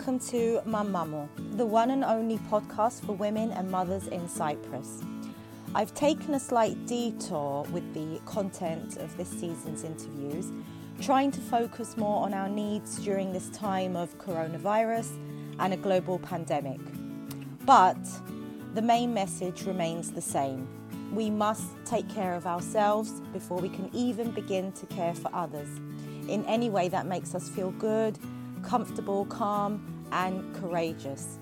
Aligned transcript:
Welcome 0.00 0.18
to 0.30 0.62
Mamamo, 0.64 1.28
the 1.58 1.66
one 1.66 1.90
and 1.90 2.04
only 2.04 2.38
podcast 2.50 3.04
for 3.04 3.12
women 3.12 3.50
and 3.50 3.70
mothers 3.70 4.06
in 4.06 4.30
Cyprus. 4.30 5.02
I've 5.74 5.92
taken 5.92 6.32
a 6.32 6.40
slight 6.40 6.86
detour 6.86 7.64
with 7.64 7.92
the 7.92 8.18
content 8.24 8.96
of 8.96 9.14
this 9.18 9.28
season's 9.28 9.84
interviews, 9.84 10.52
trying 11.02 11.30
to 11.32 11.40
focus 11.42 11.98
more 11.98 12.24
on 12.24 12.32
our 12.32 12.48
needs 12.48 12.96
during 13.04 13.34
this 13.34 13.50
time 13.50 13.94
of 13.94 14.16
coronavirus 14.16 15.18
and 15.58 15.74
a 15.74 15.76
global 15.76 16.18
pandemic. 16.18 16.80
But 17.66 17.98
the 18.72 18.80
main 18.80 19.12
message 19.12 19.64
remains 19.64 20.12
the 20.12 20.22
same. 20.22 20.66
We 21.12 21.28
must 21.28 21.66
take 21.84 22.08
care 22.08 22.34
of 22.34 22.46
ourselves 22.46 23.20
before 23.34 23.58
we 23.58 23.68
can 23.68 23.90
even 23.92 24.30
begin 24.30 24.72
to 24.72 24.86
care 24.86 25.14
for 25.14 25.30
others 25.34 25.68
in 26.26 26.42
any 26.46 26.70
way 26.70 26.88
that 26.88 27.04
makes 27.04 27.34
us 27.34 27.50
feel 27.50 27.72
good, 27.72 28.18
comfortable, 28.62 29.24
calm, 29.26 29.89
and 30.12 30.54
courageous. 30.56 31.38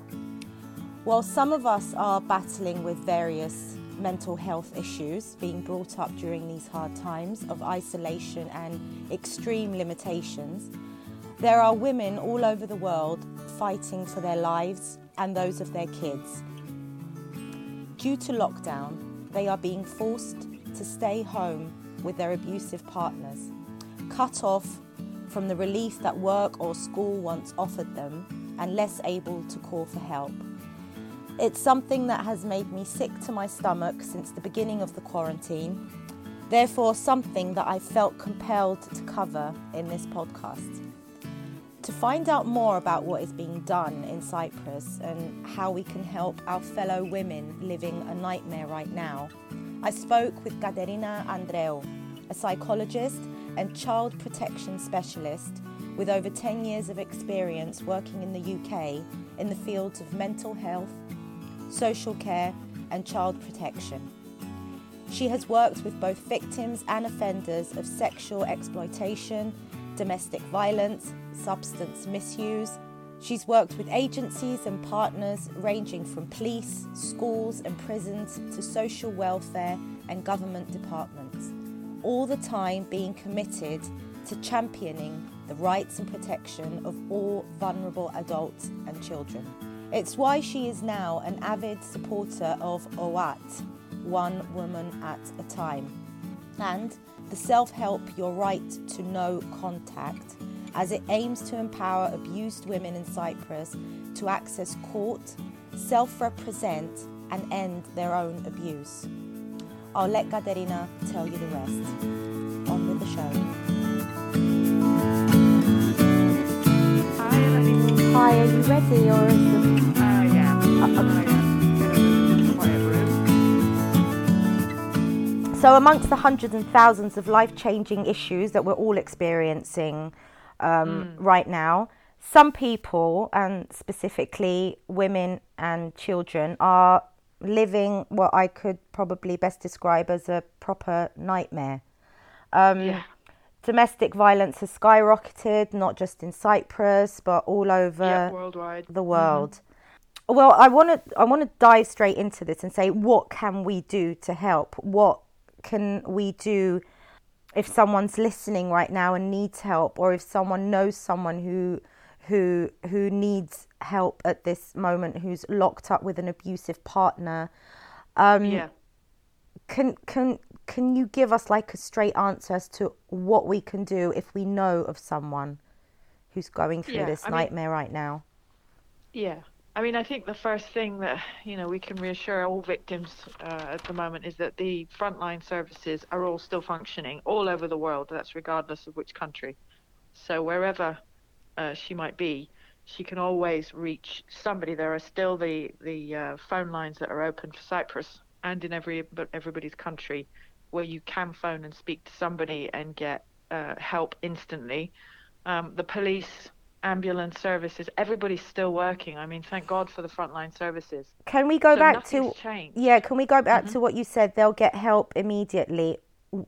While 1.05 1.23
some 1.23 1.53
of 1.53 1.67
us 1.67 1.95
are 1.95 2.21
battling 2.21 2.85
with 2.85 2.99
various 2.99 3.77
mental 3.99 4.37
health 4.37 4.77
issues 4.77 5.37
being 5.41 5.61
brought 5.61 5.99
up 5.99 6.15
during 6.17 6.47
these 6.47 6.69
hard 6.69 6.95
times 6.97 7.45
of 7.49 7.63
isolation 7.63 8.49
and 8.49 8.81
extreme 9.11 9.77
limitations, 9.77 10.71
there 11.39 11.61
are 11.61 11.75
women 11.75 12.19
all 12.19 12.45
over 12.45 12.67
the 12.67 12.77
world 12.77 13.25
fighting 13.59 14.05
for 14.05 14.21
their 14.21 14.37
lives 14.37 14.99
and 15.19 15.37
those 15.37 15.61
of 15.61 15.73
their 15.73 15.87
kids. 15.87 16.43
Due 17.97 18.17
to 18.17 18.33
lockdown, 18.33 18.97
they 19.33 19.49
are 19.49 19.59
being 19.59 19.85
forced 19.85 20.49
to 20.77 20.85
stay 20.85 21.23
home 21.23 21.73
with 22.03 22.17
their 22.17 22.33
abusive 22.33 22.87
partners, 22.87 23.51
cut 24.11 24.45
off 24.45 24.81
from 25.29 25.49
the 25.49 25.57
relief 25.57 25.99
that 26.01 26.17
work 26.17 26.61
or 26.61 26.75
school 26.75 27.17
once 27.17 27.55
offered 27.59 27.95
them, 27.95 28.27
and 28.59 28.75
less 28.75 29.01
able 29.05 29.43
to 29.45 29.59
call 29.59 29.85
for 29.87 30.01
help. 30.01 30.33
It's 31.39 31.61
something 31.61 32.09
that 32.09 32.25
has 32.25 32.45
made 32.45 32.73
me 32.73 32.85
sick 32.85 33.13
to 33.27 33.33
my 33.33 33.47
stomach 33.47 34.03
since 34.03 34.33
the 34.33 34.41
beginning 34.41 34.83
of 34.83 34.95
the 34.95 35.01
quarantine, 35.03 35.89
therefore, 36.51 36.95
something 36.95 37.55
that 37.55 37.69
I 37.69 37.79
felt 37.79 38.19
compelled 38.19 38.83
to 38.83 39.03
cover 39.03 39.55
in 39.73 39.89
this 39.89 40.07
podcast. 40.07 40.83
To 41.83 41.93
find 41.93 42.29
out 42.29 42.47
more 42.47 42.77
about 42.77 43.05
what 43.05 43.23
is 43.23 43.33
being 43.33 43.61
done 43.61 44.05
in 44.05 44.21
Cyprus 44.21 44.99
and 45.01 45.47
how 45.47 45.71
we 45.71 45.85
can 45.85 46.03
help 46.03 46.43
our 46.47 46.61
fellow 46.61 47.05
women 47.05 47.57
living 47.63 48.05
a 48.11 48.15
nightmare 48.15 48.67
right 48.67 48.93
now, 48.93 49.29
I 49.83 49.91
spoke 49.91 50.45
with 50.45 50.61
Katerina 50.61 51.25
Andreou, 51.29 51.85
a 52.29 52.35
psychologist 52.35 53.23
and 53.57 53.75
child 53.77 54.19
protection 54.19 54.79
specialist 54.79 55.63
with 55.99 56.09
over 56.09 56.31
10 56.31 56.65
years 56.65 56.89
of 56.89 56.99
experience 56.99 57.83
working 57.83 58.23
in 58.23 58.33
the 58.33 58.55
UK 58.55 59.05
in 59.39 59.49
the 59.49 59.55
fields 59.57 60.01
of 60.01 60.11
mental 60.15 60.55
health, 60.55 60.93
social 61.69 62.15
care, 62.15 62.55
and 62.93 63.05
child 63.05 63.39
protection. 63.43 64.11
She 65.11 65.27
has 65.29 65.49
worked 65.49 65.83
with 65.83 66.01
both 66.01 66.19
victims 66.19 66.85
and 66.87 67.05
offenders 67.05 67.77
of 67.77 67.85
sexual 67.85 68.45
exploitation, 68.45 69.53
domestic 69.97 70.41
violence, 70.43 71.13
substance 71.33 72.07
misuse. 72.07 72.79
She's 73.21 73.49
worked 73.49 73.77
with 73.77 73.89
agencies 73.91 74.67
and 74.67 74.83
partners 74.85 75.51
ranging 75.57 76.05
from 76.05 76.29
police, 76.29 76.87
schools, 76.95 77.61
and 77.65 77.77
prisons 77.79 78.41
to 78.55 78.63
social 78.63 79.11
welfare 79.11 79.77
and 80.09 80.23
government 80.23 80.71
departments, 80.71 81.51
all 82.05 82.25
the 82.25 82.37
time 82.37 82.85
being 82.85 83.15
committed 83.15 83.81
to 84.27 84.37
championing 84.37 85.29
the 85.49 85.55
rights 85.57 85.99
and 85.99 86.13
protection 86.13 86.85
of 86.85 86.95
all 87.11 87.45
vulnerable 87.59 88.11
adults 88.15 88.67
and 88.87 89.03
children. 89.03 89.47
It's 89.93 90.17
why 90.19 90.41
she 90.41 90.69
is 90.69 90.83
now 90.83 91.23
an 91.25 91.39
avid 91.43 91.83
supporter 91.83 92.57
of 92.61 92.87
OAT, 92.99 93.41
One 94.05 94.47
Woman 94.55 95.03
at 95.03 95.21
a 95.39 95.43
Time, 95.45 95.91
and 96.59 96.95
the 97.31 97.37
self 97.37 97.71
help 97.71 98.03
Your 98.17 98.33
Right 98.33 98.71
to 98.89 99.03
Know 99.03 99.43
contact, 99.61 100.37
as 100.75 100.93
it 100.93 101.03
aims 101.09 101.41
to 101.51 101.59
empower 101.59 102.11
abused 102.13 102.67
women 102.67 102.95
in 102.95 103.05
Cyprus 103.07 103.77
to 104.17 104.29
access 104.29 104.77
court, 104.93 105.35
self 105.75 106.21
represent, 106.21 107.07
and 107.31 107.51
end 107.53 107.85
their 107.95 108.15
own 108.15 108.45
abuse. 108.47 109.09
I'll 109.95 110.09
let 110.09 110.31
Katerina 110.31 110.87
tell 111.11 111.27
you 111.27 111.39
the 111.39 111.47
rest. 111.47 111.71
On 112.71 112.89
with 112.89 113.01
the 113.01 113.07
show. 113.07 114.68
Hi, 118.21 118.35
are 118.41 118.47
you 118.47 118.61
ready 118.63 119.11
or 119.11 119.29
is 119.29 119.37
the... 119.39 119.59
Uh, 119.97 120.23
yeah. 120.23 120.59
Uh, 120.59 120.89
I 120.99 121.23
am. 121.29 121.79
Get 121.79 121.93
a 122.51 122.53
quiet 122.57 122.83
room. 125.45 125.55
So, 125.55 125.77
amongst 125.77 126.11
the 126.11 126.17
hundreds 126.17 126.53
and 126.53 126.69
thousands 126.73 127.17
of 127.17 127.29
life 127.29 127.55
changing 127.55 128.07
issues 128.07 128.51
that 128.51 128.65
we're 128.65 128.73
all 128.73 128.99
experiencing 128.99 130.13
um, 130.59 131.15
right 131.17 131.47
now, 131.47 131.91
some 132.19 132.51
people, 132.51 133.29
and 133.33 133.73
specifically 133.73 134.79
women 134.89 135.39
and 135.57 135.95
children, 135.95 136.57
are 136.59 137.05
living 137.41 138.05
what 138.09 138.35
I 138.35 138.49
could 138.49 138.79
probably 138.91 139.37
best 139.37 139.61
describe 139.61 140.11
as 140.11 140.29
a 140.29 140.43
proper 140.59 141.11
nightmare. 141.17 141.83
Um, 142.53 142.81
Yeah. 142.81 143.03
Domestic 143.69 144.15
violence 144.15 144.61
has 144.61 144.71
skyrocketed, 144.79 145.75
not 145.75 145.95
just 145.95 146.23
in 146.23 146.33
Cyprus, 146.33 147.21
but 147.21 147.45
all 147.45 147.71
over 147.71 148.03
yeah, 148.03 148.31
worldwide. 148.31 148.87
the 148.89 149.03
world. 149.03 149.61
Well, 150.27 150.53
I 150.53 150.69
want 150.69 150.89
to 150.89 151.19
I 151.19 151.25
want 151.25 151.43
to 151.43 151.51
dive 151.59 151.87
straight 151.87 152.17
into 152.17 152.47
this 152.47 152.63
and 152.65 152.73
say 152.73 152.89
what 152.89 153.29
can 153.29 153.65
we 153.65 153.83
do 153.83 154.15
to 154.23 154.33
help? 154.33 154.75
What 154.79 155.21
can 155.63 156.03
we 156.07 156.33
do 156.33 156.81
if 157.55 157.67
someone's 157.67 158.17
listening 158.17 158.71
right 158.71 158.91
now 158.91 159.13
and 159.13 159.31
needs 159.31 159.61
help 159.61 159.99
or 159.99 160.15
if 160.15 160.23
someone 160.23 160.71
knows 160.71 160.97
someone 160.97 161.43
who 161.45 161.83
who 162.21 162.71
who 162.89 163.11
needs 163.11 163.69
help 163.83 164.23
at 164.25 164.45
this 164.45 164.75
moment 164.75 165.19
who's 165.19 165.45
locked 165.51 165.91
up 165.91 166.03
with 166.03 166.19
an 166.19 166.29
abusive 166.29 166.83
partner 166.85 167.51
um 168.17 168.47
Yeah. 168.47 168.69
can 169.67 169.95
can 170.07 170.39
can 170.69 170.95
you 170.95 171.07
give 171.07 171.33
us 171.33 171.51
like 171.51 171.75
a 171.75 171.77
straight 171.77 172.15
answer 172.15 172.55
as 172.55 172.69
to 172.69 172.93
what 173.09 173.47
we 173.47 173.61
can 173.61 173.83
do 173.85 174.13
if 174.15 174.33
we 174.35 174.45
know 174.45 174.83
of 174.83 174.97
someone 174.99 175.59
who's 176.35 176.49
going 176.49 176.83
through 176.85 176.95
Yeah, 176.95 177.07
this 177.07 177.25
I 177.25 177.31
mean- 177.31 177.39
nightmare 177.39 177.71
right 177.71 177.91
now 177.91 178.23
Yeah. 179.13 179.41
I 179.77 179.81
mean, 179.81 179.95
I 179.95 180.03
think 180.03 180.27
the 180.27 180.35
first 180.35 180.67
thing 180.71 180.99
that, 181.01 181.23
you 181.45 181.57
know, 181.57 181.69
we 181.69 181.79
can 181.79 181.97
reassure 181.99 182.45
all 182.45 182.63
victims 182.63 183.11
uh, 183.41 183.67
at 183.77 183.85
the 183.85 183.93
moment 183.93 184.27
is 184.27 184.35
that 184.37 184.57
the 184.57 184.89
frontline 184.99 185.41
services 185.43 186.05
are 186.11 186.25
all 186.25 186.39
still 186.39 186.61
functioning 186.61 187.21
all 187.25 187.49
over 187.49 187.69
the 187.69 187.79
world. 187.79 188.09
That's 188.11 188.35
regardless 188.35 188.89
of 188.89 188.97
which 188.97 189.15
country. 189.15 189.57
So 190.15 190.43
wherever 190.43 190.99
uh, 191.57 191.75
she 191.75 191.95
might 191.95 192.17
be, 192.17 192.51
she 192.87 193.05
can 193.05 193.19
always 193.19 193.73
reach 193.73 194.25
somebody. 194.29 194.75
There 194.75 194.93
are 194.93 194.99
still 194.99 195.37
the, 195.37 195.71
the 195.81 196.17
uh, 196.17 196.37
phone 196.49 196.73
lines 196.73 196.99
that 196.99 197.11
are 197.11 197.23
open 197.23 197.53
for 197.53 197.63
Cyprus 197.63 198.19
and 198.43 198.65
in 198.65 198.73
every 198.73 199.03
but 199.13 199.29
everybody's 199.33 199.75
country 199.75 200.27
where 200.71 200.85
you 200.85 201.01
can 201.07 201.33
phone 201.33 201.65
and 201.65 201.75
speak 201.75 202.05
to 202.05 202.13
somebody 202.13 202.69
and 202.73 202.95
get 202.97 203.25
uh, 203.51 203.75
help 203.79 204.15
instantly. 204.23 204.93
Um, 205.47 205.73
the 205.77 205.85
police, 205.85 206.51
ambulance 206.83 207.41
services, 207.41 207.89
everybody's 207.97 208.43
still 208.43 208.73
working. 208.73 209.17
I 209.17 209.27
mean, 209.27 209.43
thank 209.43 209.67
God 209.67 209.89
for 209.91 210.03
the 210.03 210.09
frontline 210.09 210.57
services. 210.57 211.07
Can 211.27 211.49
we 211.49 211.59
go 211.59 211.75
So 211.75 211.81
back 211.81 212.05
to 212.09 212.33
changed. 212.33 212.77
yeah? 212.77 213.01
Can 213.01 213.17
we 213.17 213.27
go 213.27 213.41
back 213.43 213.67
to 213.67 213.81
what 213.81 213.95
you 213.95 214.05
said? 214.05 214.35
They'll 214.37 214.53
get 214.53 214.75
help 214.75 215.13
immediately. 215.17 215.99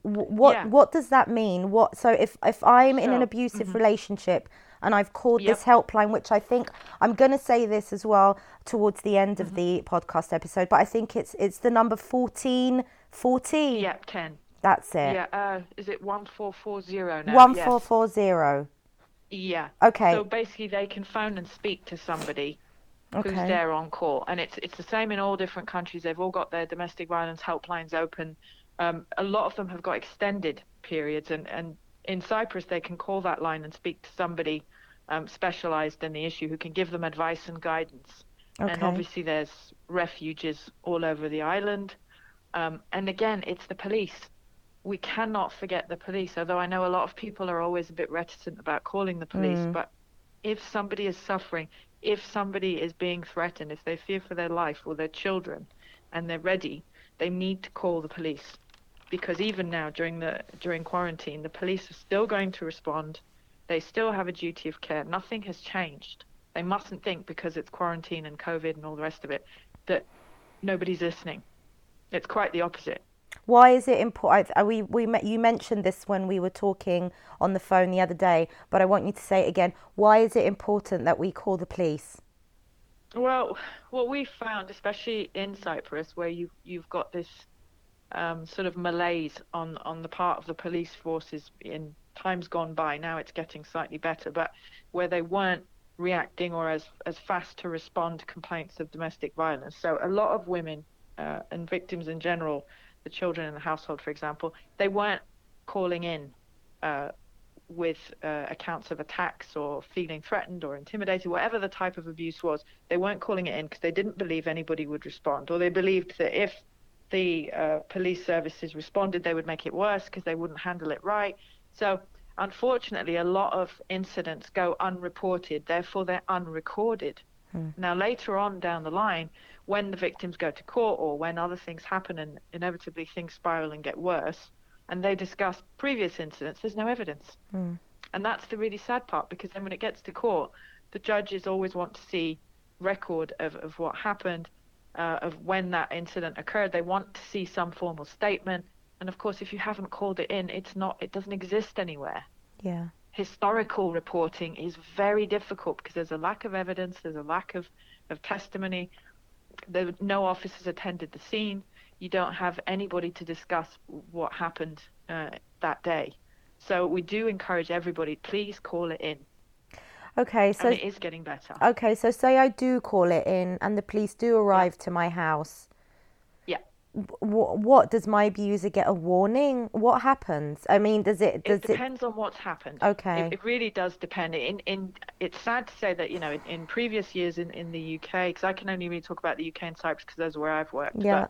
What 0.03 0.52
Yeah. 0.52 0.66
what 0.66 0.93
does 0.93 1.08
that 1.08 1.28
mean? 1.28 1.70
What 1.70 1.96
so 1.96 2.11
if 2.11 2.37
if 2.44 2.62
I'm 2.62 2.99
in 2.99 3.12
an 3.12 3.22
abusive 3.22 3.75
relationship 3.75 4.46
and 4.82 4.94
I've 4.94 5.12
called 5.14 5.40
this 5.43 5.64
helpline, 5.64 6.11
which 6.11 6.31
I 6.31 6.38
think 6.38 6.70
I'm 7.00 7.14
going 7.14 7.31
to 7.31 7.38
say 7.38 7.64
this 7.64 7.90
as 7.93 8.05
well 8.05 8.38
towards 8.67 9.00
the 9.00 9.17
end 9.17 9.40
of 9.40 9.55
the 9.55 9.82
podcast 9.87 10.34
episode, 10.34 10.69
but 10.69 10.81
I 10.81 10.84
think 10.84 11.17
it's 11.17 11.34
it's 11.38 11.58
the 11.58 11.70
number 11.70 11.96
14 11.96 12.84
14. 13.12 13.80
Yeah, 13.80 13.96
10. 14.06 14.38
That's 14.62 14.94
it. 14.94 15.14
Yeah, 15.14 15.26
uh, 15.32 15.60
is 15.76 15.88
it 15.88 16.02
1440 16.02 17.26
now? 17.26 17.34
One 17.34 17.54
Yes. 17.54 17.64
four 17.64 17.80
four 17.80 18.08
zero. 18.08 18.68
Yeah. 19.30 19.68
Okay. 19.82 20.12
So 20.12 20.24
basically, 20.24 20.68
they 20.68 20.86
can 20.86 21.04
phone 21.04 21.38
and 21.38 21.48
speak 21.48 21.84
to 21.86 21.96
somebody 21.96 22.58
who's 23.12 23.32
there 23.32 23.72
on 23.72 23.90
call, 23.90 24.24
and 24.28 24.38
it's 24.38 24.58
it's 24.62 24.76
the 24.76 24.82
same 24.82 25.12
in 25.12 25.18
all 25.18 25.36
different 25.36 25.66
countries. 25.66 26.02
They've 26.02 26.20
all 26.20 26.30
got 26.30 26.50
their 26.50 26.66
domestic 26.66 27.08
violence 27.08 27.40
helplines 27.40 27.94
open. 27.94 28.36
Um, 28.78 29.06
a 29.18 29.22
lot 29.22 29.46
of 29.46 29.54
them 29.56 29.68
have 29.68 29.82
got 29.82 29.92
extended 29.92 30.62
periods, 30.82 31.30
and 31.30 31.48
and 31.48 31.76
in 32.04 32.20
Cyprus 32.20 32.66
they 32.66 32.80
can 32.80 32.96
call 32.96 33.20
that 33.22 33.40
line 33.40 33.64
and 33.64 33.72
speak 33.72 34.02
to 34.02 34.10
somebody 34.16 34.62
um, 35.08 35.26
specialised 35.26 36.04
in 36.04 36.12
the 36.12 36.24
issue 36.24 36.48
who 36.48 36.56
can 36.58 36.72
give 36.72 36.90
them 36.90 37.04
advice 37.04 37.48
and 37.48 37.60
guidance. 37.60 38.24
Okay. 38.60 38.72
And 38.72 38.82
obviously, 38.82 39.22
there's 39.22 39.72
refuges 39.88 40.70
all 40.82 41.04
over 41.04 41.28
the 41.28 41.40
island. 41.42 41.94
Um, 42.55 42.81
and 42.93 43.08
again, 43.08 43.44
it's 43.47 43.67
the 43.67 43.75
police. 43.75 44.29
We 44.82 44.99
cannot 44.99 45.52
forget 45.52 45.88
the 45.88 45.97
police. 45.97 46.37
Although 46.37 46.58
I 46.58 46.67
know 46.67 46.87
a 46.87 46.88
lot 46.88 47.05
of 47.05 47.14
people 47.14 47.50
are 47.50 47.61
always 47.61 47.91
a 47.91 47.93
bit 47.93 48.11
reticent 48.11 48.58
about 48.58 48.85
calling 48.85 49.19
the 49.19 49.26
police, 49.26 49.58
Mm. 49.58 49.73
but 49.73 49.91
if 50.43 50.62
somebody 50.62 51.06
is 51.06 51.17
suffering, 51.17 51.69
if 52.02 52.25
somebody 52.25 52.81
is 52.81 52.93
being 52.94 53.23
threatened, 53.23 53.70
if 53.70 53.85
they 53.85 53.97
fear 53.97 54.20
for 54.20 54.35
their 54.35 54.49
life 54.49 54.87
or 54.87 54.94
their 54.94 55.08
children, 55.08 55.67
and 56.12 56.29
they're 56.29 56.38
ready, 56.38 56.82
they 57.19 57.29
need 57.29 57.62
to 57.62 57.70
call 57.70 58.00
the 58.00 58.08
police 58.08 58.58
because 59.11 59.41
even 59.41 59.69
now 59.69 59.91
during 59.91 60.19
the 60.20 60.41
during 60.61 60.85
quarantine, 60.85 61.43
the 61.43 61.49
police 61.49 61.91
are 61.91 61.94
still 61.94 62.26
going 62.26 62.53
to 62.53 62.64
respond. 62.64 63.20
They 63.67 63.81
still 63.81 64.12
have 64.12 64.29
a 64.29 64.32
duty 64.32 64.69
of 64.69 64.81
care. 64.81 65.05
Nothing 65.05 65.43
has 65.43 65.61
changed. 65.61 66.25
They 66.55 66.62
mustn't 66.62 67.03
think 67.03 67.26
because 67.26 67.56
it's 67.56 67.70
quarantine 67.70 68.26
and 68.26 68.38
COVID 68.38 68.75
and 68.76 68.85
all 68.85 68.96
the 68.96 69.03
rest 69.03 69.25
of 69.25 69.31
it 69.31 69.44
that 69.87 70.05
nobody's 70.62 71.00
listening. 71.00 71.43
It's 72.12 72.26
quite 72.26 72.52
the 72.52 72.62
opposite. 72.62 73.02
Why 73.46 73.70
is 73.70 73.88
it 73.88 73.98
important? 73.98 74.66
We 74.66 74.82
we 74.82 75.08
you 75.22 75.38
mentioned 75.38 75.84
this 75.84 76.06
when 76.06 76.26
we 76.26 76.38
were 76.38 76.50
talking 76.50 77.10
on 77.40 77.52
the 77.52 77.60
phone 77.60 77.90
the 77.90 78.00
other 78.00 78.14
day, 78.14 78.48
but 78.70 78.80
I 78.80 78.84
want 78.84 79.06
you 79.06 79.12
to 79.12 79.20
say 79.20 79.40
it 79.40 79.48
again. 79.48 79.72
Why 79.94 80.18
is 80.18 80.36
it 80.36 80.44
important 80.44 81.04
that 81.04 81.18
we 81.18 81.32
call 81.32 81.56
the 81.56 81.66
police? 81.66 82.20
Well, 83.14 83.58
what 83.90 84.08
we 84.08 84.24
found, 84.24 84.70
especially 84.70 85.30
in 85.34 85.56
Cyprus, 85.56 86.16
where 86.16 86.28
you 86.28 86.50
you've 86.62 86.88
got 86.88 87.12
this 87.12 87.28
um, 88.12 88.46
sort 88.46 88.66
of 88.66 88.76
malaise 88.76 89.34
on 89.52 89.76
on 89.78 90.02
the 90.02 90.08
part 90.08 90.38
of 90.38 90.46
the 90.46 90.54
police 90.54 90.94
forces 90.94 91.50
in 91.60 91.94
times 92.14 92.46
gone 92.46 92.74
by. 92.74 92.98
Now 92.98 93.18
it's 93.18 93.32
getting 93.32 93.64
slightly 93.64 93.98
better, 93.98 94.30
but 94.30 94.52
where 94.92 95.08
they 95.08 95.22
weren't 95.22 95.64
reacting 95.96 96.54
or 96.54 96.70
as 96.70 96.84
as 97.06 97.18
fast 97.18 97.56
to 97.58 97.68
respond 97.68 98.20
to 98.20 98.26
complaints 98.26 98.80
of 98.80 98.90
domestic 98.90 99.34
violence. 99.34 99.76
So 99.76 99.98
a 100.02 100.08
lot 100.08 100.30
of 100.30 100.46
women 100.46 100.84
uh, 101.18 101.40
and 101.50 101.68
victims 101.68 102.08
in 102.08 102.20
general, 102.20 102.66
the 103.04 103.10
children 103.10 103.46
in 103.46 103.54
the 103.54 103.60
household, 103.60 104.00
for 104.00 104.10
example, 104.10 104.54
they 104.78 104.88
weren't 104.88 105.22
calling 105.66 106.04
in. 106.04 106.30
Uh, 106.82 107.10
with 107.70 107.98
uh, 108.24 108.46
accounts 108.50 108.90
of 108.90 109.00
attacks 109.00 109.54
or 109.56 109.80
feeling 109.94 110.20
threatened 110.20 110.64
or 110.64 110.76
intimidated, 110.76 111.30
whatever 111.30 111.58
the 111.58 111.68
type 111.68 111.96
of 111.96 112.06
abuse 112.06 112.42
was, 112.42 112.64
they 112.88 112.96
weren't 112.96 113.20
calling 113.20 113.46
it 113.46 113.56
in 113.56 113.66
because 113.66 113.80
they 113.80 113.92
didn't 113.92 114.18
believe 114.18 114.46
anybody 114.46 114.86
would 114.86 115.06
respond, 115.06 115.50
or 115.50 115.58
they 115.58 115.68
believed 115.68 116.14
that 116.18 116.34
if 116.34 116.52
the 117.10 117.52
uh, 117.52 117.78
police 117.88 118.24
services 118.24 118.74
responded, 118.74 119.22
they 119.22 119.34
would 119.34 119.46
make 119.46 119.66
it 119.66 119.74
worse 119.74 120.04
because 120.04 120.24
they 120.24 120.34
wouldn't 120.34 120.60
handle 120.60 120.90
it 120.90 121.02
right. 121.02 121.36
So, 121.72 122.00
unfortunately, 122.38 123.16
a 123.16 123.24
lot 123.24 123.52
of 123.52 123.80
incidents 123.88 124.50
go 124.50 124.76
unreported, 124.80 125.64
therefore, 125.66 126.04
they're 126.04 126.22
unrecorded. 126.28 127.20
Hmm. 127.52 127.69
Now, 127.76 127.94
later 127.94 128.37
on 128.37 128.61
down 128.61 128.82
the 128.82 128.91
line, 128.91 129.31
when 129.67 129.91
the 129.91 129.97
victims 129.97 130.37
go 130.37 130.50
to 130.50 130.62
court 130.64 130.99
or 131.00 131.19
when 131.19 131.38
other 131.38 131.56
things 131.56 131.85
happen 131.85 132.19
and 132.19 132.38
inevitably 132.52 133.05
things 133.05 133.35
spiral 133.35 133.73
and 133.73 133.82
get 133.85 133.97
worse, 133.97 134.50
and 134.88 135.02
they 135.02 135.14
discuss 135.14 135.62
previous 135.79 136.19
incidents, 136.19 136.61
there's 136.61 136.76
no 136.76 136.88
evidence. 136.88 137.37
Hmm. 137.50 137.75
And 138.12 138.25
that's 138.25 138.47
the 138.47 138.56
really 138.56 138.76
sad 138.76 139.06
part 139.06 139.31
because 139.31 139.50
then 139.50 139.62
when 139.62 139.73
it 139.73 139.81
gets 139.81 140.00
to 140.02 140.12
court, 140.12 140.50
the 140.91 140.99
judges 140.99 141.47
always 141.47 141.75
want 141.75 141.94
to 141.94 142.02
see 142.02 142.38
record 142.81 143.32
of, 143.38 143.55
of 143.56 143.79
what 143.79 143.94
happened 143.94 144.49
uh, 144.96 145.19
of 145.23 145.44
when 145.44 145.70
that 145.70 145.93
incident 145.93 146.37
occurred. 146.38 146.73
They 146.73 146.82
want 146.82 147.14
to 147.14 147.20
see 147.31 147.44
some 147.44 147.70
formal 147.70 148.05
statement. 148.05 148.64
And 149.00 149.08
of 149.08 149.19
course, 149.19 149.41
if 149.41 149.53
you 149.53 149.58
haven't 149.58 149.91
called 149.91 150.20
it 150.20 150.31
in, 150.31 150.50
it's 150.50 150.76
not. 150.76 150.96
It 151.00 151.12
doesn't 151.12 151.32
exist 151.32 151.79
anywhere. 151.79 152.25
Yeah. 152.62 152.88
Historical 153.12 153.92
reporting 153.92 154.56
is 154.56 154.76
very 154.96 155.26
difficult 155.26 155.78
because 155.78 155.94
there's 155.94 156.12
a 156.12 156.16
lack 156.16 156.44
of 156.44 156.54
evidence. 156.54 156.98
There's 157.02 157.16
a 157.16 157.22
lack 157.22 157.54
of 157.54 157.68
of 158.10 158.20
testimony. 158.22 158.90
There, 159.68 159.92
no 160.00 160.24
officers 160.24 160.66
attended 160.66 161.12
the 161.12 161.18
scene. 161.18 161.62
You 161.98 162.08
don't 162.08 162.32
have 162.32 162.58
anybody 162.66 163.10
to 163.10 163.24
discuss 163.24 163.68
what 164.10 164.32
happened 164.32 164.82
uh, 165.08 165.30
that 165.60 165.82
day. 165.82 166.14
So 166.58 166.86
we 166.86 167.02
do 167.02 167.26
encourage 167.26 167.70
everybody, 167.70 168.16
please 168.16 168.58
call 168.58 168.90
it 168.90 169.00
in. 169.00 169.18
Okay, 170.18 170.52
so 170.52 170.68
and 170.68 170.74
it 170.74 170.82
is 170.82 170.98
getting 170.98 171.22
better. 171.22 171.54
Okay, 171.62 171.94
so 171.94 172.10
say 172.10 172.36
I 172.38 172.48
do 172.48 172.80
call 172.80 173.10
it 173.10 173.26
in, 173.26 173.58
and 173.60 173.78
the 173.78 173.82
police 173.82 174.14
do 174.14 174.36
arrive 174.36 174.74
yeah. 174.78 174.84
to 174.84 174.90
my 174.90 175.08
house. 175.08 175.68
What, 176.92 177.58
what 177.58 177.90
does 177.90 178.08
my 178.08 178.25
abuser 178.25 178.69
get 178.69 178.88
a 178.88 178.92
warning? 178.92 179.69
What 179.72 180.02
happens? 180.02 180.66
I 180.69 180.78
mean, 180.78 181.02
does 181.02 181.20
it? 181.20 181.44
Does 181.44 181.60
it 181.60 181.66
depends 181.69 182.02
it... 182.02 182.06
on 182.06 182.16
what's 182.16 182.37
happened. 182.37 182.82
Okay. 182.82 183.26
It, 183.26 183.34
it, 183.34 183.44
really 183.44 183.70
does 183.70 183.96
depend. 183.96 184.34
In 184.34 184.58
in 184.60 184.92
it's 185.20 185.38
sad 185.40 185.69
to 185.69 185.76
say 185.78 185.94
that 185.94 186.10
you 186.10 186.19
know 186.19 186.32
in, 186.32 186.40
in 186.48 186.66
previous 186.66 187.14
years 187.14 187.38
in 187.38 187.52
in 187.52 187.70
the 187.70 187.96
UK, 187.96 188.28
because 188.28 188.42
I 188.42 188.52
can 188.52 188.69
only 188.69 188.88
really 188.88 189.00
talk 189.00 189.20
about 189.20 189.37
the 189.37 189.48
UK 189.48 189.62
and 189.62 189.78
Cyprus 189.78 190.04
because 190.04 190.16
those 190.16 190.37
are 190.37 190.40
where 190.40 190.52
I've 190.52 190.72
worked. 190.72 190.96
Yeah. 191.00 191.28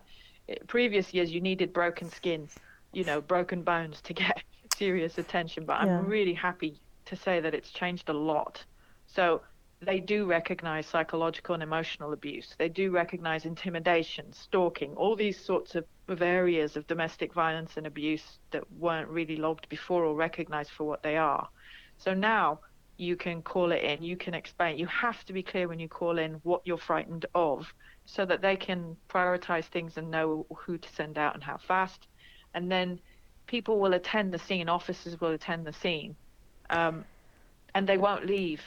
But 0.49 0.55
eh, 0.55 0.59
previous 0.67 1.13
years, 1.13 1.31
you 1.31 1.43
needed 1.43 1.75
broken 1.75 2.11
skin, 2.11 2.49
you 2.93 3.05
know, 3.05 3.21
broken 3.21 3.63
bones 3.63 4.01
to 4.03 4.15
get 4.15 4.43
serious 4.75 5.19
attention. 5.19 5.67
But 5.67 5.75
I'm 5.75 5.89
yeah. 5.89 6.03
really 6.07 6.35
happy 6.35 6.81
to 7.05 7.17
say 7.17 7.39
that 7.41 7.55
it's 7.55 7.71
changed 7.71 8.09
a 8.09 8.15
lot. 8.15 8.65
So 9.07 9.43
they 9.83 9.99
do 9.99 10.27
recognize 10.27 10.87
psychological 10.87 11.55
and 11.55 11.63
emotional 11.63 12.13
abuse. 12.13 12.55
They 12.59 12.69
do 12.69 12.91
recognize 12.91 13.47
intimidation, 13.47 14.33
stalking, 14.33 14.95
all 14.95 15.17
these 15.17 15.43
sorts 15.43 15.75
of, 15.75 15.87
of 16.09 16.21
areas 16.21 16.77
of 16.77 16.87
domestic 16.87 17.33
violence 17.33 17.77
and 17.77 17.87
abuse 17.87 18.39
that 18.51 18.71
weren't 18.73 19.09
really 19.09 19.37
logged 19.37 19.69
before 19.71 20.05
or 20.05 20.15
recognized 20.15 20.71
for 20.71 20.85
what 20.85 21.03
they 21.03 21.17
are. 21.17 21.49
So 21.97 22.13
now 22.13 22.61
you 22.99 23.17
can 23.17 23.41
call 23.41 23.73
it 23.73 23.83
in, 23.83 24.03
you 24.03 24.19
can 24.19 24.35
explain. 24.35 24.77
You 24.79 24.87
have 24.87 25.25
to 25.25 25.33
be 25.33 25.43
clear 25.43 25.67
when 25.67 25.81
you 25.81 25.89
call 25.89 26.19
in 26.19 26.35
what 26.43 26.61
you're 26.67 26.77
frightened 26.77 27.25
of 27.35 27.73
so 28.05 28.27
that 28.27 28.43
they 28.43 28.57
can 28.57 28.97
prioritize 29.09 29.65
things 29.65 29.97
and 29.97 30.11
know 30.11 30.45
who 30.55 30.77
to 30.77 30.89
send 30.91 31.17
out 31.17 31.35
and 31.35 31.43
how 31.43 31.57
fast. 31.57 32.07
And 32.53 32.71
then 32.71 33.01
people 33.47 33.81
will 33.81 33.95
attend 33.95 34.35
the 34.35 34.39
scene, 34.39 34.69
officers 34.69 35.19
will 35.23 35.31
attend 35.31 35.67
the 35.67 35.73
scene, 35.73 36.17
um, 36.69 37.05
and 37.75 37.89
they 37.89 37.97
won't 37.97 38.27
leave 38.27 38.61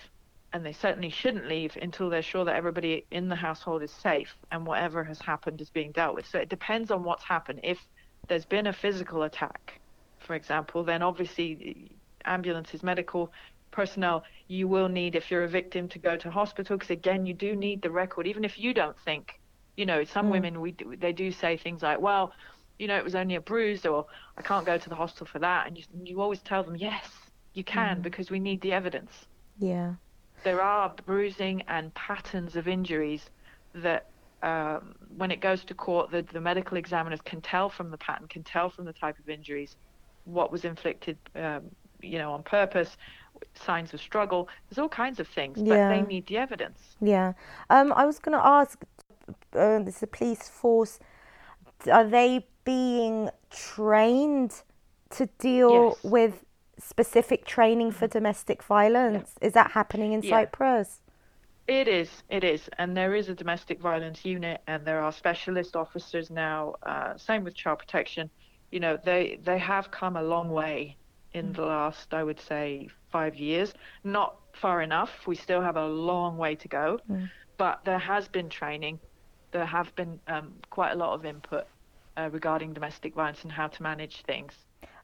and 0.54 0.64
they 0.64 0.72
certainly 0.72 1.10
shouldn't 1.10 1.48
leave 1.48 1.76
until 1.82 2.10
they're 2.10 2.22
sure 2.22 2.46
that 2.46 2.56
everybody 2.56 3.06
in 3.10 3.28
the 3.28 3.36
household 3.36 3.82
is 3.82 3.92
safe 3.92 4.36
and 4.52 4.66
whatever 4.66 5.04
has 5.04 5.20
happened 5.20 5.60
is 5.60 5.72
being 5.72 5.92
dealt 5.92 6.14
with. 6.14 6.28
So 6.28 6.38
it 6.38 6.48
depends 6.48 6.92
on 6.92 7.04
what's 7.04 7.24
happened. 7.24 7.62
If 7.64 7.80
there's 8.28 8.46
been 8.46 8.68
a 8.68 8.74
physical 8.74 9.24
attack, 9.24 9.82
for 10.20 10.36
example, 10.36 10.84
then 10.84 11.02
obviously 11.02 11.92
ambulances, 12.24 12.84
medical 12.84 13.32
personnel, 13.72 14.24
you 14.48 14.68
will 14.68 14.88
need, 14.88 15.16
if 15.16 15.32
you're 15.32 15.44
a 15.44 15.48
victim, 15.50 15.90
to 15.90 15.98
go 15.98 16.16
to 16.18 16.30
hospital 16.30 16.78
because 16.78 16.92
again, 16.92 17.26
you 17.26 17.34
do 17.34 17.56
need 17.56 17.82
the 17.82 17.90
record, 17.90 18.28
even 18.28 18.46
if 18.46 18.60
you 18.60 18.76
don't 18.76 18.98
think. 19.00 19.40
You 19.76 19.88
know, 19.88 20.04
some 20.04 20.28
mm. 20.28 20.34
women 20.34 20.62
we 20.62 20.74
do, 20.74 20.96
they 20.96 21.14
do 21.14 21.32
say 21.32 21.58
things 21.58 21.82
like, 21.82 22.00
"Well, 22.00 22.32
you 22.78 22.88
know, 22.88 22.96
it 22.96 23.04
was 23.04 23.16
only 23.16 23.34
a 23.34 23.42
bruise," 23.42 23.88
or 23.88 24.06
"I 24.38 24.44
can't 24.44 24.68
go 24.68 24.78
to 24.78 24.90
the 24.90 24.94
hospital 24.94 25.26
for 25.26 25.40
that," 25.40 25.66
and 25.66 25.76
you 25.76 25.84
you 26.04 26.22
always 26.22 26.44
tell 26.44 26.64
them, 26.64 26.76
"Yes, 26.76 27.10
you 27.56 27.64
can," 27.64 27.98
mm. 27.98 28.02
because 28.04 28.30
we 28.30 28.40
need 28.40 28.62
the 28.62 28.72
evidence. 28.72 29.26
Yeah 29.58 29.96
there 30.44 30.62
are 30.62 30.94
bruising 31.06 31.64
and 31.68 31.94
patterns 31.94 32.56
of 32.56 32.68
injuries 32.68 33.30
that 33.76 34.08
um, 34.42 34.96
when 35.18 35.32
it 35.32 35.40
goes 35.40 35.64
to 35.66 35.74
court, 35.74 36.12
the, 36.12 36.22
the 36.22 36.42
medical 36.42 36.78
examiners 36.78 37.22
can 37.22 37.42
tell 37.42 37.70
from 37.70 37.90
the 37.92 37.98
pattern, 37.98 38.28
can 38.28 38.44
tell 38.44 38.70
from 38.70 38.86
the 38.86 38.94
type 38.94 39.18
of 39.18 39.30
injuries 39.30 39.78
what 40.26 40.52
was 40.52 40.66
inflicted, 40.66 41.18
um, 41.36 41.64
you 42.02 42.18
know, 42.18 42.34
on 42.34 42.44
purpose, 42.44 42.98
signs 43.56 43.94
of 43.94 44.02
struggle. 44.02 44.50
There's 44.70 44.80
all 44.80 44.90
kinds 44.90 45.20
of 45.20 45.28
things, 45.28 45.62
but 45.62 45.90
they 45.90 46.02
need 46.02 46.28
the 46.28 46.38
evidence. 46.38 46.98
Yeah. 47.02 47.34
Um, 47.70 47.94
I 47.94 48.06
was 48.06 48.20
going 48.20 48.38
to 48.38 48.46
ask, 48.46 48.84
uh, 49.54 49.80
this 49.80 50.00
the 50.00 50.08
police 50.08 50.50
force, 50.50 51.00
are 51.92 52.06
they 52.06 52.46
being 52.66 53.30
trained 53.50 54.62
to 55.12 55.28
deal 55.40 55.98
yes. 56.04 56.04
with 56.04 56.46
specific 56.80 57.46
training 57.46 57.92
for 57.92 58.08
domestic 58.08 58.64
violence? 58.64 59.34
Yeah. 59.42 59.48
Is 59.48 59.54
that 59.54 59.72
happening 59.72 60.14
in 60.14 60.22
yeah. 60.22 60.30
Cyprus? 60.30 61.02
It 61.68 61.88
is, 61.88 62.24
it 62.30 62.44
is, 62.44 62.70
and 62.78 62.96
there 62.96 63.16
is 63.16 63.30
a 63.30 63.34
domestic 63.34 63.80
violence 63.80 64.26
unit, 64.26 64.62
and 64.68 64.84
there 64.84 65.00
are 65.00 65.14
specialist 65.14 65.78
officers 65.78 66.30
now. 66.30 66.76
Uh, 66.84 67.18
same 67.18 67.46
with 67.46 67.56
child 67.56 67.80
protection. 67.80 68.30
You 68.72 68.82
know, 68.82 68.98
they 69.02 69.40
they 69.44 69.60
have 69.60 69.90
come 69.90 70.18
a 70.18 70.24
long 70.24 70.50
way 70.50 70.98
in 71.34 71.50
mm. 71.50 71.56
the 71.56 71.62
last, 71.62 72.14
I 72.14 72.24
would 72.24 72.40
say, 72.40 72.90
five 73.12 73.36
years. 73.36 73.74
Not 74.04 74.36
far 74.52 74.82
enough. 74.82 75.26
We 75.26 75.36
still 75.36 75.62
have 75.62 75.78
a 75.78 75.88
long 75.88 76.38
way 76.38 76.56
to 76.56 76.68
go, 76.68 77.00
mm. 77.10 77.30
but 77.58 77.86
there 77.86 78.00
has 78.00 78.28
been 78.28 78.50
training. 78.50 79.00
There 79.52 79.66
have 79.66 79.96
been 79.96 80.20
um, 80.28 80.56
quite 80.70 80.92
a 80.92 80.96
lot 80.96 81.14
of 81.14 81.26
input 81.26 81.66
uh, 82.18 82.30
regarding 82.32 82.74
domestic 82.74 83.14
violence 83.14 83.44
and 83.44 83.52
how 83.52 83.68
to 83.68 83.84
manage 83.84 84.24
things. 84.24 84.54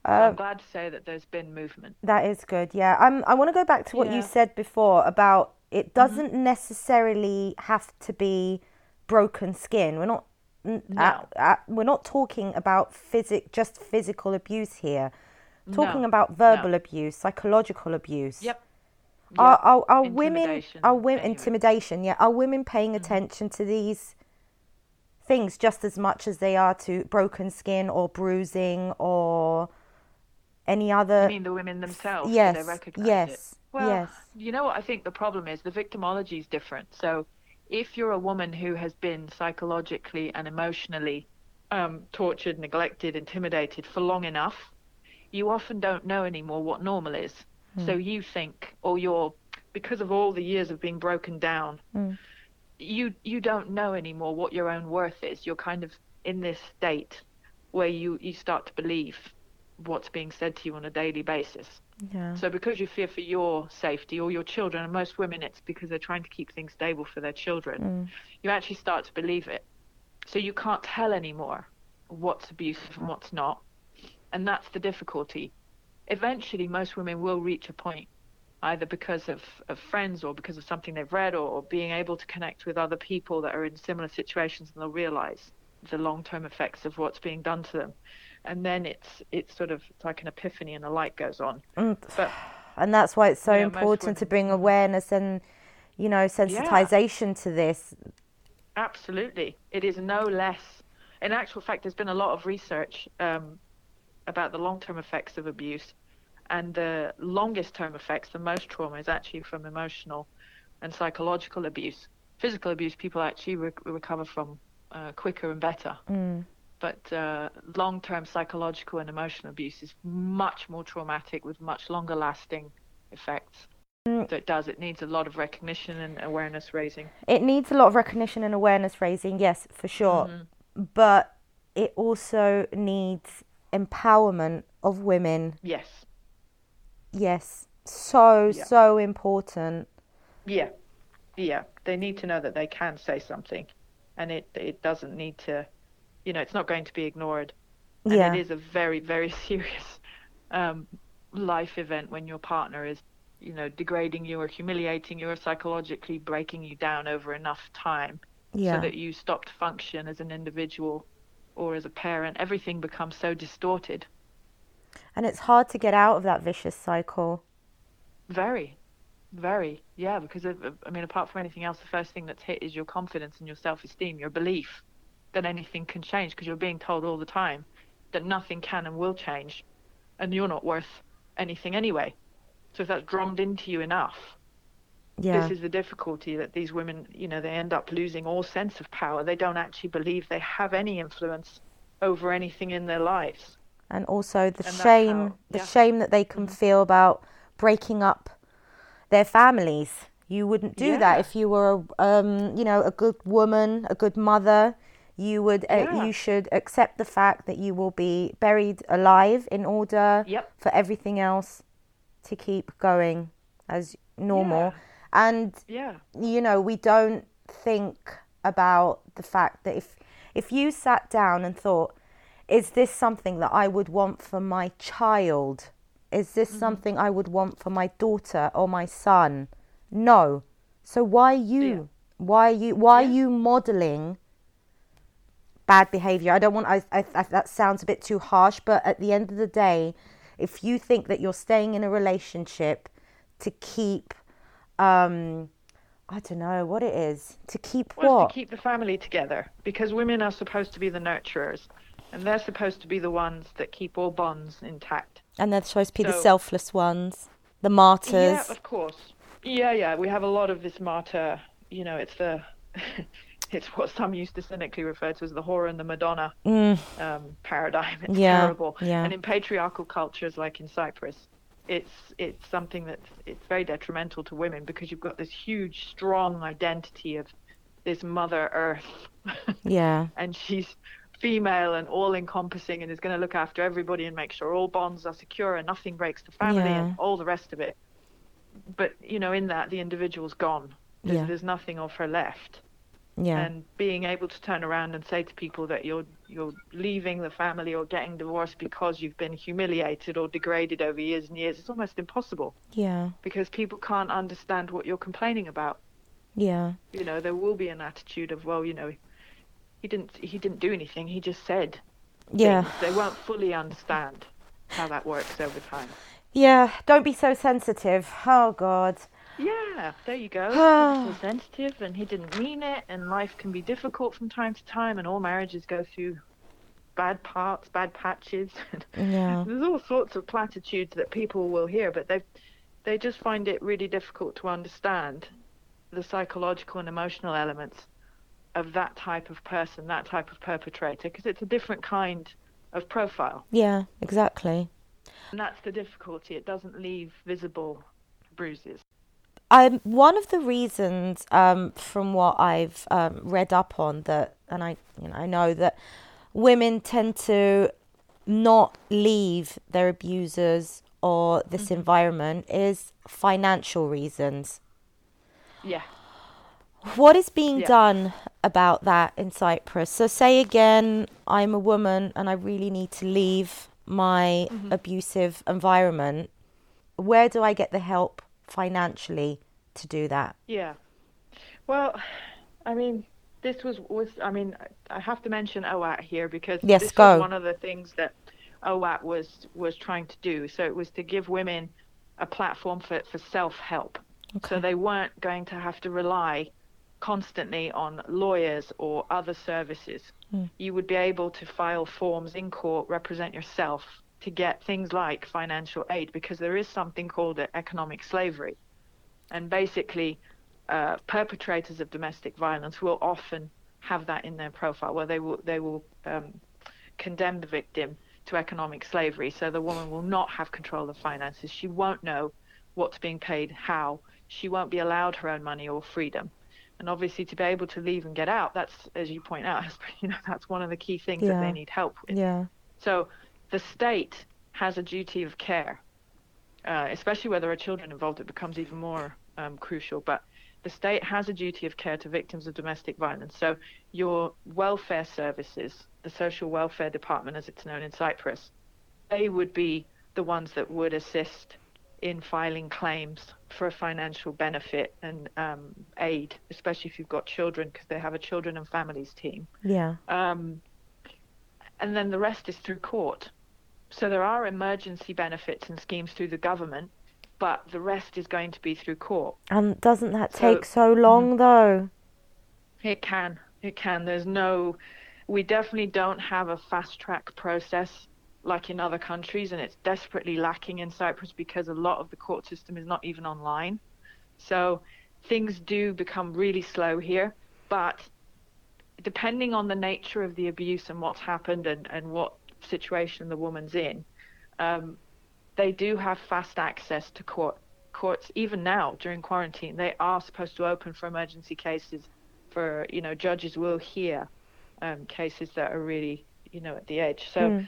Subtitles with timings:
[0.05, 1.95] Uh, I'm glad to say that there's been movement.
[2.03, 2.71] That is good.
[2.73, 2.97] Yeah.
[2.99, 4.17] Um, I want to go back to what yeah.
[4.17, 5.99] you said before about it mm-hmm.
[5.99, 6.43] doesn't mm-hmm.
[6.43, 8.61] necessarily have to be
[9.07, 9.97] broken skin.
[9.97, 10.25] We're not.
[10.63, 10.81] No.
[10.97, 15.11] At, at, we're not talking about physic, just physical abuse here.
[15.71, 16.07] Talking no.
[16.07, 16.75] about verbal no.
[16.75, 18.41] abuse, psychological abuse.
[18.41, 18.61] Yep.
[19.37, 21.37] Are, are, are women are women anyway.
[21.37, 22.03] intimidation?
[22.03, 23.03] Yeah, are women paying mm-hmm.
[23.03, 24.15] attention to these
[25.25, 29.69] things just as much as they are to broken skin or bruising or
[30.69, 31.21] any other.
[31.23, 32.31] I mean the women themselves?
[32.31, 32.65] Yes.
[32.97, 33.29] yes.
[33.31, 33.57] It?
[33.71, 34.09] Well, yes.
[34.35, 35.61] you know what I think the problem is?
[35.61, 36.87] The victimology is different.
[36.93, 37.25] So
[37.69, 41.27] if you're a woman who has been psychologically and emotionally
[41.71, 44.71] um, tortured, neglected, intimidated for long enough,
[45.31, 47.33] you often don't know anymore what normal is.
[47.85, 49.31] So you think, or you're,
[49.73, 52.17] because of all the years of being broken down, Mm.
[52.79, 55.45] you you don't know anymore what your own worth is.
[55.45, 55.91] You're kind of
[56.25, 57.21] in this state
[57.71, 59.17] where you you start to believe
[59.85, 61.81] what's being said to you on a daily basis.
[62.13, 62.35] Yeah.
[62.35, 65.89] So because you fear for your safety or your children, and most women it's because
[65.89, 68.09] they're trying to keep things stable for their children, Mm.
[68.43, 69.63] you actually start to believe it.
[70.25, 71.67] So you can't tell anymore
[72.07, 73.61] what's abusive and what's not.
[74.31, 75.51] And that's the difficulty.
[76.07, 78.07] Eventually most women will reach a point
[78.63, 82.17] either because of, of friends or because of something they've read or, or being able
[82.17, 85.51] to connect with other people that are in similar situations and they'll realize
[85.89, 87.93] the long term effects of what's being done to them.
[88.49, 91.61] And then it's it's sort of it's like an epiphany and the light goes on.
[91.77, 91.97] Mm.
[92.17, 92.31] But
[92.75, 95.41] And that's why it's so Yeah, most important to bring awareness and,
[95.97, 97.93] you know, sensitization to this.
[98.75, 99.57] Absolutely.
[99.71, 100.81] It is no less.
[101.21, 103.59] In actual fact, there's been a lot of research um,
[104.25, 105.93] about the long term effects of abuse.
[106.49, 110.27] And the longest term effects, the most trauma, is actually from emotional
[110.81, 112.07] and psychological abuse.
[112.39, 114.57] Physical abuse, people actually re- recover from
[114.91, 115.95] uh, quicker and better.
[116.09, 116.45] Mm.
[116.79, 122.15] But uh, long term psychological and emotional abuse is much more traumatic with much longer
[122.15, 122.71] lasting
[123.11, 123.67] effects.
[124.07, 124.29] Mm.
[124.29, 127.09] So it does, it needs a lot of recognition and awareness raising.
[127.27, 130.25] It needs a lot of recognition and awareness raising, yes, for sure.
[130.25, 130.83] Mm-hmm.
[130.93, 131.35] But
[131.75, 133.43] it also needs
[133.73, 135.55] empowerment of women.
[135.61, 136.05] Yes.
[137.11, 137.67] Yes.
[137.85, 138.63] So, Yeah.
[138.63, 139.87] so important.
[140.45, 140.69] Yeah,
[141.37, 141.63] yeah.
[141.83, 143.65] They need to know that they can say something,
[144.17, 145.65] and it it doesn't need to,
[146.25, 147.53] you know, it's not going to be ignored.
[148.09, 148.25] And Yeah.
[148.25, 149.99] it is a very very serious
[150.51, 150.87] um,
[151.33, 153.01] life event when your partner is,
[153.39, 158.19] you know, degrading you or humiliating you or psychologically breaking you down over enough time,
[158.53, 158.71] Yeah.
[158.73, 161.07] so that you stop to function as an individual
[161.55, 162.37] or as a parent.
[162.39, 164.07] Everything becomes so distorted.
[165.15, 167.43] And it's hard to get out of that vicious cycle.
[168.29, 168.77] Very,
[169.33, 170.19] very, yeah.
[170.19, 172.75] Because of, of- I mean, apart from anything else, the first thing that's hit is
[172.75, 174.81] your confidence and your self-esteem, your belief
[175.33, 176.31] that anything can change.
[176.35, 177.65] Because you're being told all the time
[178.11, 179.63] that nothing can and will change,
[180.19, 181.01] and you're not worth
[181.37, 182.13] anything anyway.
[182.73, 184.17] So if that's drummed into you enough,
[185.17, 185.41] Yeah.
[185.41, 188.79] this is the difficulty that these women, you know, they end up losing all sense
[188.79, 189.23] of power.
[189.23, 191.61] They don't actually believe they have any influence
[192.01, 193.57] over anything in their lives.
[193.91, 195.65] and also the And shame how- the yeah.
[195.65, 197.23] shame that they can feel about
[197.57, 198.29] breaking up
[199.09, 203.15] their families you wouldn't do that if you were a, um, you know a good
[203.25, 204.75] woman a good mother
[205.19, 206.05] you would uh, Yeah.
[206.05, 210.51] you should accept the fact that you will be buried alive in order Yep.
[210.57, 211.61] for everything else
[212.23, 213.29] to keep going
[213.67, 214.71] as normal Yeah.
[215.27, 215.93] and Yeah.
[216.13, 217.97] you know we don't think
[218.43, 219.95] about the fact that if
[220.35, 221.91] if you sat down and thought
[222.47, 225.69] is this something that I would want for my child
[226.11, 229.47] is this something I would want for my daughter or my son
[229.91, 230.43] no
[230.83, 231.83] so why you Yeah.
[232.17, 234.17] why you why you modeling
[235.69, 238.83] bad behavior I don't want I, I, I that sounds a bit too harsh but
[238.85, 239.93] at the end of the day
[240.37, 242.89] if you think that you're staying in a relationship
[243.39, 244.13] to keep
[244.79, 245.49] um
[246.11, 249.51] I don't know what it is to keep Well, what to keep the family together
[249.63, 251.67] because women are supposed to be the nurturers
[252.11, 255.21] and they're supposed to be the ones that keep all bonds intact.
[255.37, 257.29] and they're supposed to be the selfless ones
[257.61, 259.13] the martyrs Yeah, of course.
[259.43, 262.41] Yeah, yeah, we have a lot of this martyr, you know, it's the
[263.57, 266.77] it's what some used to cynically refer to as the whore and the Madonna Mm,
[266.99, 267.99] um, paradigm.
[268.03, 268.77] It's Yeah, terrible.
[268.81, 269.03] yeah.
[269.03, 271.15] And in patriarchal cultures like in Cyprus,
[271.67, 276.41] it's it's something that's it's very detrimental to women because you've got this huge, strong
[276.43, 277.27] identity of
[277.85, 279.07] this Mother Earth.
[279.63, 280.75] yeah and she's
[281.19, 284.67] female and all encompassing and is going to look after everybody and make sure all
[284.69, 286.85] bonds are secure and nothing breaks the family Yeah.
[286.85, 287.75] and all the rest of it.
[288.77, 290.73] But, you know, in that, the individual's gone.
[291.03, 291.25] There's, Yeah.
[291.25, 292.61] there's nothing of her left.
[293.21, 293.39] Yeah.
[293.39, 297.29] And being able to turn around and say to people that you're you're leaving the
[297.29, 301.69] family or getting divorced because you've been humiliated or degraded over years and years, it's
[301.69, 302.53] almost impossible.
[302.73, 303.09] Yeah.
[303.21, 305.79] Because people can't understand what you're complaining about.
[306.35, 306.73] Yeah.
[306.93, 308.93] You know there will be an attitude of well you know
[309.81, 311.79] he didn't he didn't do anything he just said.
[312.31, 312.63] Yeah.
[312.63, 312.75] things.
[312.81, 314.25] they won't fully understand
[314.67, 315.89] how that works over time.
[316.31, 318.09] Yeah don't be so sensitive.
[318.25, 318.97] Oh god
[319.39, 320.51] yeah there you go
[321.07, 324.63] so sensitive and he didn't mean it and life can be difficult from time to
[324.65, 326.17] time and all marriages go through
[326.95, 328.51] bad parts bad patches
[328.97, 332.23] yeah there's all sorts of platitudes that people will hear but they've
[332.83, 335.27] they just find it really difficult to understand
[335.91, 337.87] the psychological and emotional elements
[338.55, 342.33] of that type of person, that type of perpetrator, because it's a different kind
[342.73, 343.45] of profile.
[343.51, 344.69] Yeah, exactly.
[345.31, 346.35] And that's the difficulty.
[346.35, 347.83] It doesn't leave visible
[348.35, 348.81] bruises.
[349.51, 354.63] Um, one of the reasons, um, from what I've um, read up on, that, and
[354.63, 355.77] I, you know, I know that
[356.33, 357.73] women tend to
[358.27, 361.73] not leave their abusers or this Mm-hmm.
[361.79, 364.59] environment is financial reasons.
[365.63, 365.81] Yeah.
[366.95, 367.67] What is being Yeah.
[367.67, 368.13] done
[368.43, 369.89] about that in Cyprus?
[369.89, 374.71] So, say again, I'm a woman and I really need to leave my Mm-hmm.
[374.71, 376.29] abusive environment.
[376.95, 379.39] Where do I get the help financially
[379.75, 380.35] to do that?
[380.47, 380.73] Yeah.
[381.67, 381.99] Well,
[382.65, 383.05] I mean,
[383.41, 384.55] this was was I mean,
[384.89, 387.13] I have to mention OAT here because Yes, this go.
[387.13, 388.13] was one of the things that
[388.63, 390.47] OAT was was trying to do.
[390.47, 391.69] So it was to give women
[392.17, 393.99] a platform for for self-help.
[394.47, 396.51] So they weren't going to have to rely
[396.99, 400.03] constantly on lawyers or other services.
[400.29, 400.45] Hmm.
[400.57, 403.83] You would be able to file forms in court, represent yourself
[404.21, 408.57] to get things like financial aid because there is something called economic slavery.
[409.31, 410.17] And basically,
[410.67, 413.49] uh, perpetrators of domestic violence will often
[413.79, 416.33] have that in their profile, where they will they will um,
[416.97, 419.31] condemn the victim to economic slavery.
[419.31, 421.49] So the woman will not have control of finances.
[421.49, 422.31] She won't know
[422.75, 423.99] what's being paid, how.
[424.27, 426.29] She won't be allowed her own money or freedom.
[426.77, 429.65] And obviously, to be able to leave and get out, that's as you point out,
[430.01, 432.17] you know, that's one of the key things that they need help with.
[432.17, 432.45] Yeah.
[432.79, 433.07] So
[433.51, 435.81] the state has a duty of care,
[436.65, 438.19] uh, especially where there are children involved.
[438.19, 440.01] It becomes even more um, crucial.
[440.01, 440.23] But
[440.63, 443.37] the state has a duty of care to victims of domestic violence.
[443.37, 443.55] So
[443.91, 448.51] your welfare services, the social welfare department, as it's known in Cyprus,
[449.09, 451.57] they would be the ones that would assist
[452.01, 457.69] in filing claims for a financial benefit and um, aid, especially if you've got children,
[457.69, 459.95] because they have a children and families team Yeah.
[460.07, 460.61] um,
[461.79, 463.29] and then the rest is through court.
[463.89, 466.91] So there are emergency benefits and schemes through the government,
[467.39, 469.35] but the rest is going to be through court.
[469.49, 471.37] And doesn't that So- take so long mm-hmm.
[471.37, 471.89] though?
[472.81, 474.05] It can, it can.
[474.05, 474.77] There's no,
[475.27, 478.07] we definitely don't have a fast track process
[478.43, 482.15] like in other countries, and it's desperately lacking in Cyprus because a lot of the
[482.15, 483.79] court system is not even online.
[484.37, 484.81] So
[485.25, 487.35] things do become really slow here,
[487.67, 487.99] but
[489.03, 492.33] depending on the nature of the abuse and what's happened and, and what
[492.65, 494.05] situation the woman's in,
[494.59, 494.97] um,
[495.57, 497.57] they do have fast access to court.
[497.93, 502.07] Courts, even now during quarantine, they are supposed to open for emergency cases.
[502.51, 504.29] For you know, judges will hear
[504.81, 507.29] um, cases that are really you know at the edge.
[507.29, 507.67] So Mm.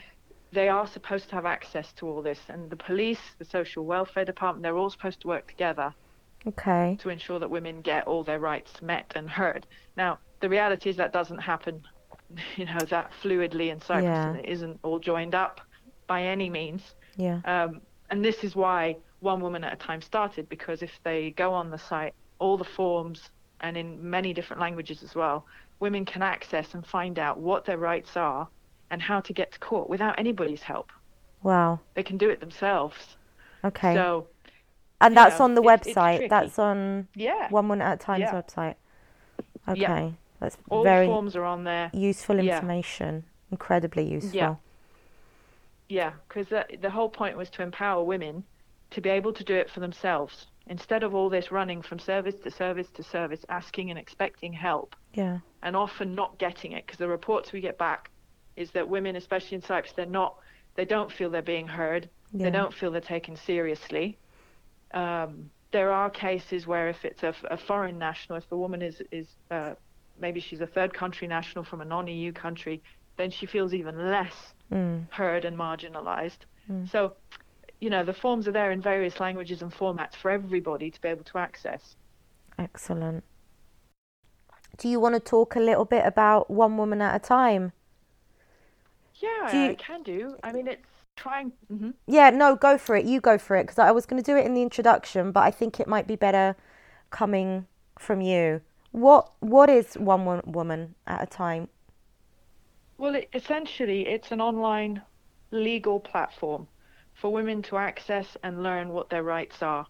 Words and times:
they 0.52 0.68
are 0.68 0.86
supposed 0.86 1.28
to 1.30 1.34
have 1.36 1.46
access 1.46 1.92
to 1.94 2.08
all 2.08 2.22
this, 2.22 2.40
and 2.48 2.70
the 2.70 2.76
police, 2.76 3.34
the 3.38 3.44
social 3.44 3.84
welfare 3.84 4.24
department, 4.24 4.62
they're 4.62 4.76
all 4.76 4.90
supposed 4.90 5.20
to 5.22 5.28
work 5.28 5.48
together 5.48 5.94
Okay. 6.46 7.00
to 7.00 7.08
ensure 7.08 7.38
that 7.38 7.50
women 7.50 7.82
get 7.82 8.06
all 8.06 8.24
their 8.24 8.38
rights 8.40 8.80
met 8.82 9.12
and 9.14 9.28
heard. 9.30 9.66
Now, 9.96 10.20
the 10.40 10.48
reality 10.48 10.90
is 10.90 10.96
that 10.96 11.12
doesn't 11.12 11.38
happen, 11.40 11.82
you 12.56 12.64
know, 12.64 12.78
that 12.90 13.10
fluidly 13.22 13.70
in 13.70 13.80
Cyprus, 13.80 14.04
Yeah. 14.04 14.28
and 14.30 14.38
it 14.40 14.46
isn't 14.48 14.78
all 14.82 14.98
joined 14.98 15.34
up 15.34 15.60
by 16.06 16.22
any 16.24 16.48
means. 16.50 16.82
Yeah. 17.16 17.40
Um, 17.44 17.80
and 18.10 18.24
this 18.24 18.44
is 18.44 18.54
why 18.56 18.96
one 19.20 19.40
woman 19.40 19.64
at 19.64 19.72
a 19.72 19.76
time 19.76 20.02
started, 20.02 20.48
because 20.48 20.82
if 20.82 20.90
they 21.04 21.30
go 21.30 21.52
on 21.52 21.70
the 21.70 21.78
site, 21.78 22.14
all 22.38 22.56
the 22.56 22.64
forms, 22.64 23.30
and 23.60 23.76
in 23.76 24.10
many 24.10 24.32
different 24.34 24.60
languages 24.60 25.02
as 25.02 25.14
well, 25.14 25.46
women 25.80 26.04
can 26.04 26.22
access 26.22 26.74
and 26.74 26.84
find 26.86 27.18
out 27.18 27.38
what 27.38 27.64
their 27.64 27.78
rights 27.78 28.16
are 28.16 28.48
and 28.90 29.00
how 29.00 29.20
to 29.20 29.32
get 29.32 29.52
to 29.52 29.58
court 29.58 29.88
without 29.88 30.18
anybody's 30.18 30.62
help. 30.62 30.90
Wow. 31.42 31.80
They 31.94 32.02
can 32.02 32.18
do 32.18 32.28
it 32.30 32.40
themselves. 32.40 32.96
Okay. 33.64 33.94
So, 33.94 34.26
and 35.00 35.16
that's 35.16 35.38
know, 35.38 35.44
on 35.46 35.54
the 35.54 35.62
it's- 35.62 35.86
it's 35.86 35.96
website. 35.96 36.16
tricky. 36.16 36.28
That's 36.28 36.58
on 36.58 37.08
yeah, 37.14 37.48
One 37.50 37.68
Woman 37.68 37.82
at 37.82 37.94
a 37.94 37.96
Time's 38.04 38.20
Yeah. 38.22 38.32
website. 38.32 38.74
Okay. 39.68 39.80
Yeah. 39.80 40.10
That's 40.42 40.58
all 40.70 40.82
very 40.82 41.06
the 41.06 41.12
forms 41.12 41.36
are 41.36 41.44
on 41.44 41.62
there. 41.64 41.90
useful 41.94 42.40
Yeah. 42.40 42.56
information. 42.56 43.24
Incredibly 43.52 44.04
useful. 44.10 44.60
Yeah, 45.88 46.12
because 46.28 46.48
the, 46.48 46.66
the 46.80 46.90
whole 46.90 47.08
point 47.08 47.36
was 47.36 47.48
to 47.50 47.62
empower 47.62 48.02
women 48.02 48.44
to 48.90 49.00
be 49.00 49.10
able 49.10 49.32
to 49.34 49.44
do 49.44 49.54
it 49.54 49.70
for 49.70 49.80
themselves 49.80 50.46
instead 50.66 51.02
of 51.02 51.14
all 51.14 51.28
this 51.28 51.50
running 51.52 51.82
from 51.82 51.98
service 51.98 52.34
to 52.44 52.50
service 52.50 52.88
to 52.94 53.02
service, 53.02 53.44
asking 53.48 53.90
and 53.90 53.98
expecting 53.98 54.52
help, 54.52 54.96
Yeah. 55.14 55.38
and 55.62 55.76
often 55.76 56.14
not 56.14 56.38
getting 56.38 56.72
it. 56.72 56.86
Because 56.86 56.98
the 56.98 57.08
reports 57.08 57.52
we 57.52 57.60
get 57.60 57.78
back 57.78 58.10
is 58.56 58.70
that 58.72 58.88
women, 58.88 59.16
especially 59.16 59.56
in 59.56 59.62
Cyprus, 59.62 59.92
they're 59.92 60.06
not, 60.06 60.36
they 60.74 60.84
don't 60.84 61.10
feel 61.12 61.30
they're 61.30 61.42
being 61.42 61.68
heard. 61.68 62.08
Yeah. 62.32 62.44
They 62.44 62.50
don't 62.50 62.72
feel 62.72 62.90
they're 62.90 63.00
taken 63.00 63.36
seriously. 63.36 64.18
Um, 64.92 65.50
there 65.72 65.92
are 65.92 66.10
cases 66.10 66.66
where 66.66 66.88
if 66.88 67.04
it's 67.04 67.22
a, 67.22 67.34
a 67.50 67.56
foreign 67.56 67.98
national, 67.98 68.38
if 68.38 68.48
the 68.48 68.56
woman 68.56 68.82
is 68.82 69.02
is 69.10 69.26
uh, 69.50 69.74
maybe 70.22 70.40
she's 70.40 70.60
a 70.62 70.66
third 70.66 70.94
country 70.94 71.26
national 71.28 71.64
from 71.64 71.80
a 71.82 71.84
non-EU 71.84 72.32
country, 72.32 72.82
then 73.18 73.30
she 73.30 73.44
feels 73.44 73.74
even 73.74 74.10
less 74.10 74.54
Mm. 74.70 75.10
heard 75.10 75.44
and 75.44 75.58
marginalized. 75.58 76.38
Mm. 76.70 76.88
So, 76.88 77.14
you 77.80 77.90
know, 77.90 78.02
the 78.04 78.14
forms 78.14 78.48
are 78.48 78.52
there 78.52 78.70
in 78.70 78.80
various 78.80 79.20
languages 79.20 79.60
and 79.60 79.70
formats 79.70 80.14
for 80.14 80.30
everybody 80.30 80.90
to 80.90 80.98
be 81.00 81.08
able 81.08 81.24
to 81.24 81.36
access. 81.38 81.96
Excellent. 82.58 83.22
Do 84.78 84.88
you 84.88 84.98
want 84.98 85.14
to 85.14 85.20
talk 85.20 85.56
a 85.56 85.60
little 85.60 85.84
bit 85.84 86.06
about 86.06 86.50
One 86.50 86.78
Woman 86.78 87.02
at 87.02 87.14
a 87.14 87.18
Time? 87.18 87.72
Yeah, 89.16 89.48
Do 89.50 89.58
you- 89.58 89.70
I 89.70 89.74
can 89.74 90.02
do. 90.02 90.36
I 90.42 90.52
mean, 90.52 90.66
it's 90.68 90.88
trying. 91.16 91.52
hmm 91.68 91.90
Yeah, 92.06 92.30
no, 92.30 92.56
go 92.56 92.78
for 92.78 92.96
it. 92.96 93.04
You 93.04 93.20
go 93.20 93.36
for 93.36 93.56
it 93.56 93.64
because 93.64 93.78
I 93.78 93.90
was 93.90 94.06
going 94.06 94.22
to 94.22 94.26
do 94.32 94.38
it 94.38 94.46
in 94.46 94.54
the 94.54 94.62
introduction, 94.62 95.32
but 95.32 95.40
I 95.42 95.50
think 95.50 95.78
it 95.78 95.86
might 95.86 96.06
be 96.06 96.16
better 96.16 96.56
coming 97.10 97.66
from 97.98 98.22
you. 98.22 98.62
What 98.92 99.32
What 99.40 99.70
is 99.70 99.94
One 99.94 100.42
Woman 100.44 100.94
at 101.06 101.22
a 101.22 101.26
Time? 101.26 101.68
Well, 102.98 103.14
it, 103.14 103.28
essentially, 103.32 104.06
it's 104.06 104.30
an 104.30 104.40
online 104.40 105.02
legal 105.50 105.98
platform 105.98 106.68
for 107.14 107.32
women 107.32 107.62
to 107.62 107.78
access 107.78 108.36
and 108.42 108.62
learn 108.62 108.90
what 108.90 109.08
their 109.08 109.22
rights 109.22 109.62
are 109.62 109.86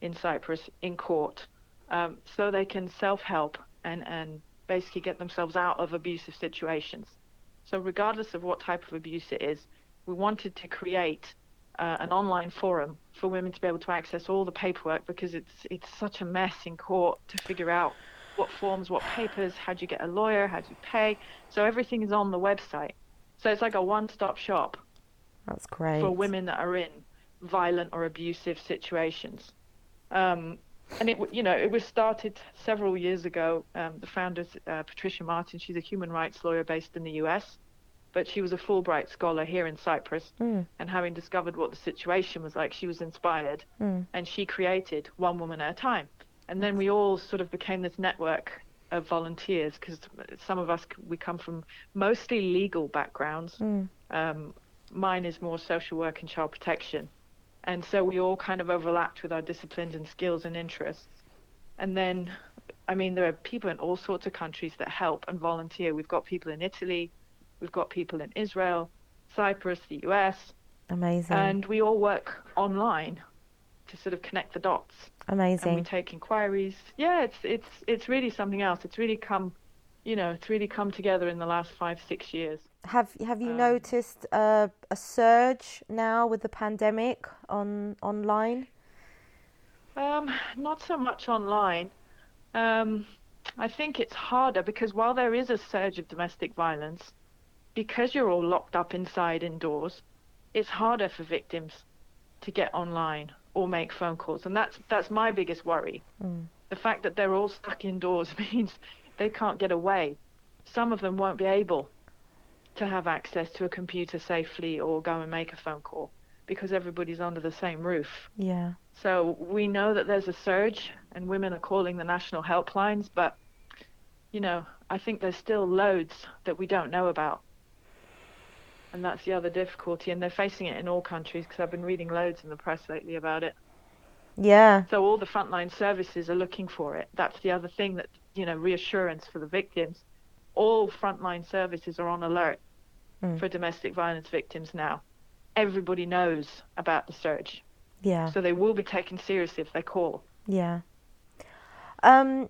in 0.00 0.14
Cyprus 0.14 0.70
in 0.82 0.96
court, 0.96 1.46
um, 1.90 2.18
so 2.36 2.50
they 2.50 2.64
can 2.64 2.88
self-help 2.88 3.58
and 3.82 4.06
and 4.06 4.40
basically 4.68 5.00
get 5.00 5.18
themselves 5.18 5.56
out 5.56 5.78
of 5.80 5.92
abusive 5.92 6.36
situations. 6.36 7.08
So, 7.64 7.78
regardless 7.78 8.34
of 8.34 8.44
what 8.44 8.60
type 8.60 8.86
of 8.86 8.92
abuse 8.92 9.32
it 9.32 9.42
is, 9.42 9.66
we 10.06 10.14
wanted 10.14 10.54
to 10.54 10.68
create 10.68 11.34
uh, 11.80 11.96
an 11.98 12.10
online 12.10 12.50
forum 12.50 12.98
for 13.12 13.26
women 13.26 13.50
to 13.50 13.60
be 13.60 13.66
able 13.66 13.80
to 13.80 13.90
access 13.90 14.28
all 14.28 14.44
the 14.44 14.52
paperwork 14.52 15.06
because 15.08 15.34
it's 15.34 15.66
it's 15.72 15.88
such 15.98 16.20
a 16.20 16.24
mess 16.24 16.54
in 16.66 16.76
court 16.76 17.18
to 17.26 17.36
figure 17.38 17.68
out 17.68 17.94
what 18.36 18.50
forms, 18.50 18.90
what 18.90 19.02
papers, 19.02 19.54
how 19.54 19.72
do 19.72 19.80
you 19.80 19.86
get 19.86 20.02
a 20.02 20.06
lawyer, 20.06 20.46
how 20.46 20.60
do 20.60 20.66
you 20.70 20.76
pay. 20.82 21.18
So 21.48 21.64
everything 21.64 22.02
is 22.02 22.12
on 22.12 22.30
the 22.30 22.38
website. 22.38 22.92
So 23.38 23.50
it's 23.50 23.62
like 23.62 23.74
a 23.74 23.82
one-stop 23.82 24.36
shop. 24.36 24.76
That's 25.46 25.66
great. 25.66 26.00
For 26.00 26.10
women 26.10 26.46
that 26.46 26.58
are 26.58 26.76
in 26.76 26.90
violent 27.42 27.90
or 27.92 28.04
abusive 28.04 28.58
situations. 28.58 29.52
Um, 30.10 30.58
and 31.00 31.10
it, 31.10 31.18
you 31.32 31.42
know, 31.42 31.56
it 31.56 31.70
was 31.70 31.84
started 31.84 32.40
several 32.54 32.96
years 32.96 33.24
ago. 33.24 33.64
Um, 33.74 33.94
the 34.00 34.06
founder's 34.06 34.56
uh, 34.66 34.82
Patricia 34.84 35.24
Martin. 35.24 35.58
She's 35.58 35.76
a 35.76 35.80
human 35.80 36.10
rights 36.10 36.44
lawyer 36.44 36.64
based 36.64 36.96
in 36.96 37.04
the 37.04 37.12
U.S., 37.12 37.58
but 38.12 38.28
she 38.28 38.40
was 38.40 38.52
a 38.52 38.56
Fulbright 38.56 39.08
scholar 39.10 39.44
here 39.44 39.66
in 39.66 39.76
Cyprus. 39.76 40.32
Mm. 40.40 40.66
And 40.78 40.88
having 40.88 41.14
discovered 41.14 41.56
what 41.56 41.70
the 41.70 41.76
situation 41.76 42.42
was 42.42 42.54
like, 42.54 42.72
she 42.72 42.86
was 42.86 43.00
inspired, 43.00 43.64
mm. 43.80 44.06
and 44.12 44.28
she 44.28 44.46
created 44.46 45.08
one 45.16 45.38
woman 45.38 45.60
at 45.60 45.70
a 45.70 45.74
time. 45.74 46.08
And 46.48 46.62
then 46.62 46.76
we 46.76 46.90
all 46.90 47.16
sort 47.18 47.40
of 47.40 47.50
became 47.50 47.82
this 47.82 47.98
network 47.98 48.60
of 48.90 49.06
volunteers 49.08 49.74
because 49.80 49.98
some 50.46 50.58
of 50.58 50.70
us 50.70 50.86
we 51.06 51.16
come 51.16 51.38
from 51.38 51.64
mostly 51.94 52.40
legal 52.40 52.88
backgrounds. 52.88 53.56
Mm. 53.58 53.88
Um, 54.10 54.54
mine 54.92 55.24
is 55.24 55.40
more 55.40 55.58
social 55.58 55.98
work 55.98 56.20
and 56.20 56.28
child 56.28 56.52
protection 56.52 57.08
and 57.64 57.84
so 57.84 58.04
we 58.04 58.20
all 58.20 58.36
kind 58.36 58.60
of 58.60 58.70
overlapped 58.70 59.22
with 59.22 59.32
our 59.32 59.42
disciplines 59.42 59.94
and 59.94 60.06
skills 60.06 60.44
and 60.44 60.56
interests. 60.56 61.22
And 61.78 61.96
then, 61.96 62.30
I 62.88 62.94
mean, 62.94 63.14
there 63.14 63.26
are 63.26 63.32
people 63.32 63.70
in 63.70 63.78
all 63.78 63.96
sorts 63.96 64.26
of 64.26 64.32
countries 64.32 64.72
that 64.78 64.88
help 64.88 65.24
and 65.28 65.40
volunteer. 65.40 65.94
We've 65.94 66.08
got 66.08 66.24
people 66.24 66.52
in 66.52 66.60
Italy, 66.60 67.10
we've 67.60 67.72
got 67.72 67.88
people 67.90 68.20
in 68.20 68.30
Israel, 68.36 68.90
Cyprus, 69.34 69.80
the 69.88 70.00
US. 70.04 70.52
Amazing. 70.90 71.34
And 71.34 71.64
we 71.64 71.80
all 71.80 71.98
work 71.98 72.44
online 72.56 73.20
to 73.88 73.96
sort 73.96 74.14
of 74.14 74.22
connect 74.22 74.54
the 74.54 74.60
dots. 74.60 74.94
Amazing. 75.28 75.68
And 75.68 75.76
we 75.78 75.84
take 75.84 76.12
inquiries. 76.12 76.74
Yeah, 76.96 77.22
it's 77.22 77.36
it's 77.42 77.68
it's 77.86 78.08
really 78.08 78.30
something 78.30 78.62
else. 78.62 78.84
It's 78.84 78.98
really 78.98 79.16
come, 79.16 79.52
you 80.04 80.16
know, 80.16 80.30
it's 80.30 80.48
really 80.48 80.68
come 80.68 80.90
together 80.90 81.28
in 81.28 81.38
the 81.38 81.46
last 81.46 81.70
five 81.72 82.00
six 82.08 82.32
years. 82.34 82.60
Have 82.84 83.10
Have 83.26 83.40
you 83.40 83.50
Um, 83.50 83.56
noticed 83.56 84.26
a, 84.32 84.70
a 84.90 84.96
surge 84.96 85.82
now 85.88 86.26
with 86.26 86.42
the 86.42 86.48
pandemic 86.48 87.26
on 87.48 87.96
online? 88.02 88.66
Um, 89.96 90.30
not 90.56 90.82
so 90.82 90.96
much 90.96 91.28
online. 91.28 91.90
Um, 92.54 93.06
I 93.58 93.68
think 93.68 94.00
it's 94.00 94.14
harder 94.14 94.62
because 94.62 94.94
while 94.94 95.14
there 95.14 95.34
is 95.34 95.50
a 95.50 95.58
surge 95.58 95.98
of 95.98 96.08
domestic 96.08 96.54
violence, 96.54 97.12
because 97.74 98.14
you're 98.14 98.30
all 98.30 98.44
locked 98.44 98.74
up 98.76 98.94
inside 98.94 99.42
indoors, 99.42 100.02
it's 100.52 100.68
harder 100.68 101.08
for 101.08 101.24
victims 101.24 101.84
to 102.40 102.50
get 102.50 102.72
online 102.74 103.32
or 103.54 103.68
make 103.68 103.92
phone 103.92 104.16
calls, 104.16 104.46
and 104.46 104.56
that's 104.56 104.78
that's 104.88 105.10
my 105.10 105.30
biggest 105.30 105.64
worry. 105.64 106.02
Mm. 106.22 106.46
The 106.70 106.76
fact 106.76 107.04
that 107.04 107.16
they're 107.16 107.34
all 107.34 107.48
stuck 107.48 107.84
indoors 107.84 108.28
means 108.52 108.72
they 109.16 109.28
can't 109.28 109.58
get 109.58 109.72
away. 109.72 110.16
Some 110.64 110.92
of 110.92 111.00
them 111.00 111.16
won't 111.16 111.38
be 111.38 111.44
able 111.44 111.88
to 112.76 112.86
have 112.86 113.06
access 113.06 113.50
to 113.52 113.64
a 113.64 113.68
computer 113.68 114.18
safely 114.18 114.80
or 114.80 115.00
go 115.00 115.20
and 115.20 115.30
make 115.30 115.52
a 115.52 115.56
phone 115.56 115.80
call 115.80 116.10
because 116.46 116.72
everybody's 116.72 117.20
under 117.20 117.40
the 117.40 117.52
same 117.52 117.80
roof. 117.80 118.08
Yeah. 118.36 118.72
So 119.02 119.36
we 119.38 119.68
know 119.68 119.94
that 119.94 120.06
there's 120.06 120.28
a 120.28 120.32
surge 120.32 120.90
and 121.12 121.26
women 121.26 121.52
are 121.52 121.58
calling 121.58 121.96
the 121.96 122.04
national 122.04 122.42
helplines, 122.42 123.08
but 123.14 123.36
you 124.32 124.40
know, 124.40 124.66
I 124.90 124.98
think 124.98 125.20
there's 125.20 125.36
still 125.36 125.66
loads 125.66 126.26
that 126.44 126.58
we 126.58 126.66
don't 126.66 126.90
know 126.90 127.06
about. 127.06 127.40
And 128.94 129.04
that's 129.04 129.24
the 129.24 129.32
other 129.32 129.50
difficulty 129.50 130.12
and 130.12 130.22
they're 130.22 130.30
facing 130.30 130.68
it 130.68 130.76
in 130.78 130.86
all 130.88 131.02
countries 131.02 131.44
because 131.44 131.60
I've 131.60 131.70
been 131.72 131.84
reading 131.84 132.08
loads 132.08 132.44
in 132.44 132.48
the 132.48 132.56
press 132.56 132.80
lately 132.88 133.16
about 133.16 133.42
it. 133.42 133.54
Yeah. 134.36 134.84
So 134.88 135.04
all 135.04 135.18
the 135.18 135.26
frontline 135.26 135.74
services 135.76 136.30
are 136.30 136.36
looking 136.36 136.68
for 136.68 136.94
it. 136.96 137.08
That's 137.14 137.38
the 137.40 137.50
other 137.50 137.66
thing 137.68 137.96
that, 137.96 138.06
you 138.34 138.46
know, 138.46 138.54
reassurance 138.56 139.26
for 139.26 139.40
the 139.40 139.46
victims. 139.46 139.98
All 140.54 140.88
frontline 140.88 141.44
services 141.44 141.98
are 141.98 142.08
on 142.08 142.22
alert 142.22 142.60
Mm. 143.22 143.38
for 143.38 143.48
domestic 143.48 143.94
violence 143.94 144.28
victims 144.28 144.74
now. 144.74 145.00
Everybody 145.56 146.04
knows 146.06 146.62
about 146.76 147.06
the 147.06 147.12
surge. 147.12 147.64
Yeah. 148.02 148.30
So 148.30 148.40
they 148.40 148.52
will 148.52 148.74
be 148.74 148.82
taken 148.82 149.18
seriously 149.18 149.62
if 149.62 149.72
they 149.72 149.82
call. 149.82 150.22
Yeah. 150.46 150.80
Um, 152.02 152.48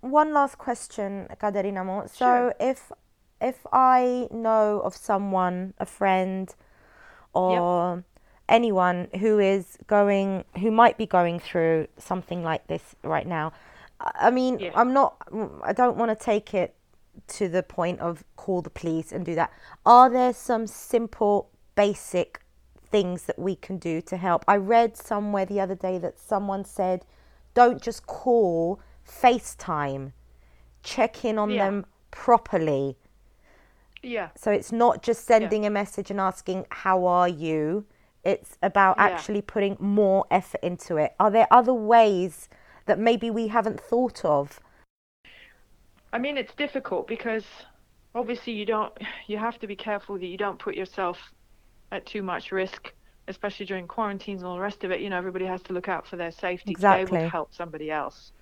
one 0.00 0.32
last 0.32 0.58
question, 0.58 1.28
Katerina 1.40 1.82
Mo. 1.84 2.06
So 2.06 2.14
Sure. 2.24 2.54
if 2.60 2.92
if 3.40 3.66
I 3.72 4.28
know 4.30 4.80
of 4.80 4.96
someone, 4.96 5.74
a 5.78 5.86
friend, 5.86 6.54
or 7.34 8.04
anyone 8.48 9.08
who 9.20 9.38
is 9.38 9.76
going, 9.86 10.44
who 10.60 10.70
might 10.70 10.96
be 10.96 11.06
going 11.06 11.38
through 11.40 11.88
something 11.98 12.42
like 12.42 12.66
this 12.66 12.94
right 13.02 13.26
now, 13.26 13.52
I 14.00 14.28
I 14.28 14.30
mean, 14.30 14.58
Yeah. 14.60 14.72
I'm 14.74 14.92
not, 14.92 15.16
I 15.62 15.72
don't 15.72 15.96
want 15.96 16.16
to 16.18 16.24
take 16.24 16.54
it 16.54 16.74
to 17.28 17.48
the 17.48 17.62
point 17.62 18.00
of 18.00 18.24
call 18.36 18.62
the 18.62 18.70
police 18.70 19.10
and 19.12 19.24
do 19.24 19.34
that. 19.34 19.50
Are 19.84 20.10
there 20.10 20.32
some 20.32 20.66
simple, 20.66 21.50
basic 21.74 22.40
things 22.90 23.24
that 23.24 23.38
we 23.38 23.56
can 23.56 23.78
do 23.78 24.00
to 24.02 24.16
help? 24.16 24.44
I 24.46 24.56
read 24.56 24.96
somewhere 24.96 25.46
the 25.46 25.60
other 25.60 25.74
day 25.74 25.98
that 25.98 26.18
someone 26.18 26.64
said, 26.64 27.04
don't 27.54 27.80
just 27.82 28.06
call, 28.06 28.80
FaceTime, 29.08 30.12
check 30.82 31.24
in 31.24 31.38
on 31.38 31.50
Yeah. 31.50 31.64
them 31.64 31.86
properly. 32.10 32.96
Yeah. 34.06 34.28
So 34.36 34.50
it's 34.50 34.72
not 34.72 35.02
just 35.02 35.24
sending 35.26 35.66
a 35.66 35.70
message 35.70 36.10
and 36.10 36.20
asking, 36.20 36.66
How 36.70 37.06
are 37.06 37.28
you? 37.28 37.86
It's 38.24 38.56
about 38.62 38.96
Yeah. 38.98 39.04
actually 39.04 39.42
putting 39.42 39.76
more 39.80 40.26
effort 40.30 40.60
into 40.62 40.96
it. 40.96 41.14
Are 41.18 41.30
there 41.30 41.46
other 41.50 41.74
ways 41.74 42.48
that 42.86 42.98
maybe 42.98 43.30
we 43.30 43.48
haven't 43.48 43.80
thought 43.80 44.24
of? 44.24 44.60
I 46.12 46.18
mean, 46.18 46.36
it's 46.36 46.54
difficult 46.54 47.08
because 47.08 47.44
obviously 48.14 48.52
you 48.52 48.64
don't, 48.64 48.92
you 49.26 49.38
have 49.38 49.58
to 49.58 49.66
be 49.66 49.76
careful 49.76 50.18
that 50.18 50.26
you 50.26 50.36
don't 50.36 50.58
put 50.58 50.74
yourself 50.76 51.32
at 51.92 52.06
too 52.06 52.22
much 52.22 52.52
risk, 52.52 52.92
especially 53.28 53.66
during 53.66 53.86
quarantines 53.86 54.42
and 54.42 54.48
all 54.48 54.54
the 54.54 54.62
rest 54.62 54.84
of 54.84 54.90
it. 54.90 55.00
You 55.00 55.10
know, 55.10 55.18
everybody 55.18 55.44
has 55.46 55.62
to 55.64 55.72
look 55.72 55.88
out 55.88 56.06
for 56.06 56.16
their 56.16 56.30
safety 56.30 56.74
to 56.74 56.80
be 56.80 56.86
able 56.86 57.00
Exactly. 57.00 57.18
to 57.20 57.28
help 57.28 57.52
somebody 57.54 57.90
else. 57.90 58.32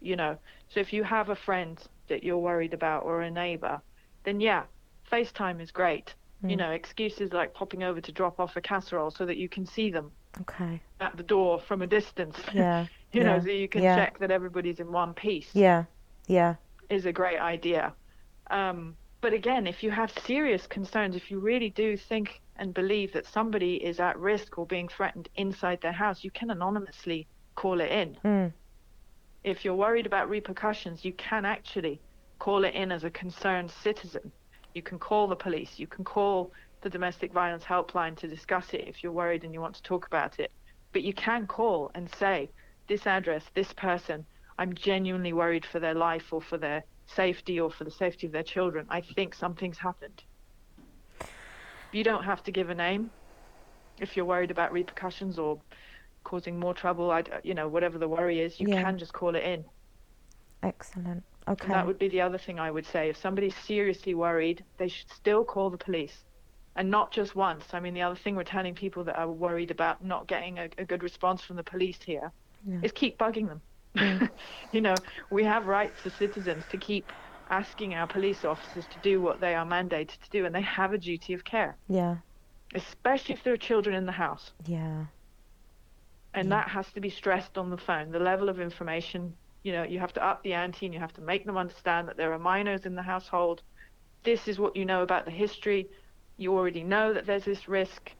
You 0.00 0.16
know, 0.16 0.38
so 0.68 0.80
if 0.80 0.92
you 0.92 1.02
have 1.04 1.28
a 1.30 1.36
friend 1.36 1.78
that 2.08 2.22
you're 2.24 2.38
worried 2.38 2.74
about 2.74 3.04
or 3.04 3.22
a 3.22 3.30
neighbor, 3.30 3.80
then 4.24 4.40
yeah, 4.40 4.64
FaceTime 5.10 5.60
is 5.60 5.70
great. 5.70 6.14
You 6.42 6.56
Mm. 6.56 6.58
know, 6.58 6.70
excuses 6.72 7.32
like 7.32 7.54
popping 7.54 7.82
over 7.82 8.00
to 8.00 8.12
drop 8.12 8.38
off 8.38 8.56
a 8.56 8.60
casserole 8.60 9.10
so 9.10 9.24
that 9.24 9.36
you 9.38 9.48
can 9.48 9.64
see 9.64 9.90
them 9.90 10.12
Okay. 10.42 10.80
at 11.00 11.16
the 11.16 11.22
door 11.22 11.60
from 11.60 11.80
a 11.82 11.86
distance. 11.86 12.36
Yeah. 12.54 12.86
you 13.12 13.22
know, 13.24 13.38
so 13.40 13.48
you 13.48 13.68
can 13.68 13.82
yeah. 13.82 13.96
check 13.96 14.18
that 14.18 14.30
everybody's 14.30 14.80
in 14.80 14.90
one 14.92 15.14
piece. 15.14 15.54
Yeah. 15.54 15.84
Yeah. 16.26 16.56
is 16.90 17.06
a 17.06 17.12
great 17.12 17.38
idea. 17.40 17.94
Um, 18.50 18.94
but 19.22 19.32
again, 19.32 19.66
if 19.66 19.82
you 19.82 19.90
have 19.90 20.10
serious 20.26 20.66
concerns, 20.66 21.16
if 21.16 21.30
you 21.30 21.38
really 21.38 21.70
do 21.70 21.96
think 21.96 22.42
and 22.56 22.74
believe 22.74 23.12
that 23.14 23.24
somebody 23.26 23.76
is 23.76 23.98
at 24.00 24.18
risk 24.18 24.58
or 24.58 24.66
being 24.66 24.86
threatened 24.88 25.28
inside 25.36 25.80
their 25.80 25.92
house, 25.92 26.22
you 26.24 26.30
can 26.30 26.50
anonymously 26.50 27.26
call 27.54 27.80
it 27.80 27.90
in. 27.90 28.18
Mm. 28.22 28.52
If 29.44 29.64
you're 29.64 29.74
worried 29.74 30.04
about 30.06 30.28
repercussions, 30.28 31.04
you 31.06 31.12
can 31.14 31.44
actually 31.46 32.00
call 32.38 32.64
it 32.64 32.74
in 32.74 32.92
as 32.92 33.04
a 33.04 33.10
concerned 33.10 33.70
citizen. 33.70 34.30
You 34.74 34.82
can 34.82 34.98
call 34.98 35.28
the 35.28 35.36
police, 35.36 35.78
you 35.78 35.86
can 35.86 36.04
call 36.04 36.52
the 36.82 36.90
domestic 36.90 37.32
violence 37.32 37.64
helpline 37.64 38.16
to 38.18 38.28
discuss 38.28 38.74
it 38.74 38.86
if 38.86 39.02
you're 39.02 39.12
worried 39.12 39.44
and 39.44 39.54
you 39.54 39.60
want 39.60 39.76
to 39.76 39.82
talk 39.82 40.06
about 40.06 40.38
it. 40.38 40.50
But 40.92 41.02
you 41.02 41.14
can 41.14 41.46
call 41.46 41.90
and 41.94 42.10
say, 42.10 42.50
this 42.88 43.06
address, 43.06 43.44
this 43.54 43.72
person, 43.72 44.26
I'm 44.58 44.74
genuinely 44.74 45.32
worried 45.32 45.64
for 45.64 45.80
their 45.80 45.94
life 45.94 46.32
or 46.32 46.42
for 46.42 46.58
their 46.58 46.84
safety 47.06 47.58
or 47.60 47.70
for 47.70 47.84
the 47.84 47.90
safety 47.90 48.26
of 48.26 48.32
their 48.32 48.42
children. 48.42 48.86
I 48.90 49.00
think 49.00 49.34
something's 49.34 49.78
happened. 49.78 50.22
You 51.92 52.04
don't 52.04 52.24
have 52.24 52.42
to 52.44 52.52
give 52.52 52.70
a 52.70 52.74
name 52.74 53.10
if 54.00 54.16
you're 54.16 54.24
worried 54.26 54.50
about 54.50 54.72
repercussions 54.72 55.38
or 55.38 55.60
causing 56.24 56.58
more 56.58 56.74
trouble. 56.74 57.10
I, 57.10 57.22
you 57.44 57.54
know, 57.54 57.68
whatever 57.68 57.98
the 57.98 58.08
worry 58.08 58.40
is, 58.40 58.58
you 58.60 58.66
Yeah. 58.68 58.82
can 58.82 58.98
just 58.98 59.12
call 59.12 59.36
it 59.36 59.44
in. 59.44 59.64
Excellent. 60.62 61.24
Okay. 61.46 61.66
And 61.66 61.74
that 61.74 61.86
would 61.86 61.98
be 61.98 62.08
the 62.08 62.20
other 62.22 62.38
thing 62.38 62.58
I 62.58 62.70
would 62.70 62.86
say. 62.86 63.08
If 63.10 63.16
somebody's 63.16 63.54
seriously 63.54 64.14
worried, 64.14 64.64
they 64.78 64.88
should 64.88 65.10
still 65.10 65.44
call 65.44 65.70
the 65.70 65.76
police. 65.78 66.24
And 66.76 66.90
not 66.90 67.12
just 67.12 67.36
once. 67.36 67.66
I 67.72 67.80
mean, 67.80 67.94
the 67.94 68.02
other 68.02 68.16
thing 68.16 68.34
we're 68.34 68.44
telling 68.44 68.74
people 68.74 69.04
that 69.04 69.16
are 69.18 69.30
worried 69.30 69.70
about 69.70 70.02
not 70.04 70.26
getting 70.26 70.58
a, 70.58 70.68
a 70.78 70.84
good 70.84 71.02
response 71.02 71.42
from 71.42 71.56
the 71.56 71.62
police 71.62 71.98
here 72.02 72.32
Yeah. 72.66 72.80
is 72.82 72.92
keep 72.92 73.18
bugging 73.18 73.46
them. 73.48 73.60
Mm. 73.96 74.28
you 74.72 74.80
know, 74.80 75.00
we 75.30 75.44
have 75.44 75.66
rights 75.66 76.04
as 76.04 76.14
citizens 76.14 76.64
to 76.70 76.78
keep 76.78 77.12
asking 77.50 77.94
our 77.94 78.06
police 78.06 78.44
officers 78.44 78.86
to 78.88 78.98
do 79.00 79.20
what 79.20 79.38
they 79.38 79.54
are 79.54 79.66
mandated 79.66 80.18
to 80.20 80.30
do, 80.30 80.46
and 80.46 80.54
they 80.54 80.62
have 80.62 80.92
a 80.92 80.98
duty 80.98 81.34
of 81.34 81.44
care, 81.44 81.76
yeah. 81.88 82.16
especially 82.74 83.34
if 83.34 83.44
there 83.44 83.52
are 83.52 83.58
children 83.58 83.94
in 83.94 84.06
the 84.06 84.12
house. 84.12 84.50
Yeah. 84.66 85.04
And 86.32 86.48
Yeah. 86.48 86.56
that 86.56 86.68
has 86.70 86.90
to 86.94 87.00
be 87.00 87.10
stressed 87.10 87.56
on 87.56 87.70
the 87.70 87.76
phone. 87.76 88.10
The 88.10 88.18
level 88.18 88.48
of 88.48 88.58
information, 88.58 89.36
you 89.64 89.72
know, 89.72 89.82
you 89.82 89.98
have 89.98 90.12
to 90.12 90.24
up 90.24 90.42
the 90.42 90.52
ante 90.52 90.86
and 90.86 90.94
you 90.94 91.00
have 91.00 91.14
to 91.14 91.22
make 91.22 91.44
them 91.46 91.56
understand 91.56 92.06
that 92.06 92.16
there 92.16 92.32
are 92.32 92.38
minors 92.38 92.86
in 92.86 92.94
the 92.94 93.02
household. 93.02 93.62
This 94.22 94.46
is 94.46 94.58
what 94.58 94.76
you 94.76 94.84
know 94.84 95.02
about 95.02 95.24
the 95.24 95.30
history. 95.30 95.88
You 96.36 96.52
already 96.52 96.84
know 96.84 97.12
that 97.12 97.26
there's 97.26 97.44
this 97.44 97.66
risk. 97.66 98.12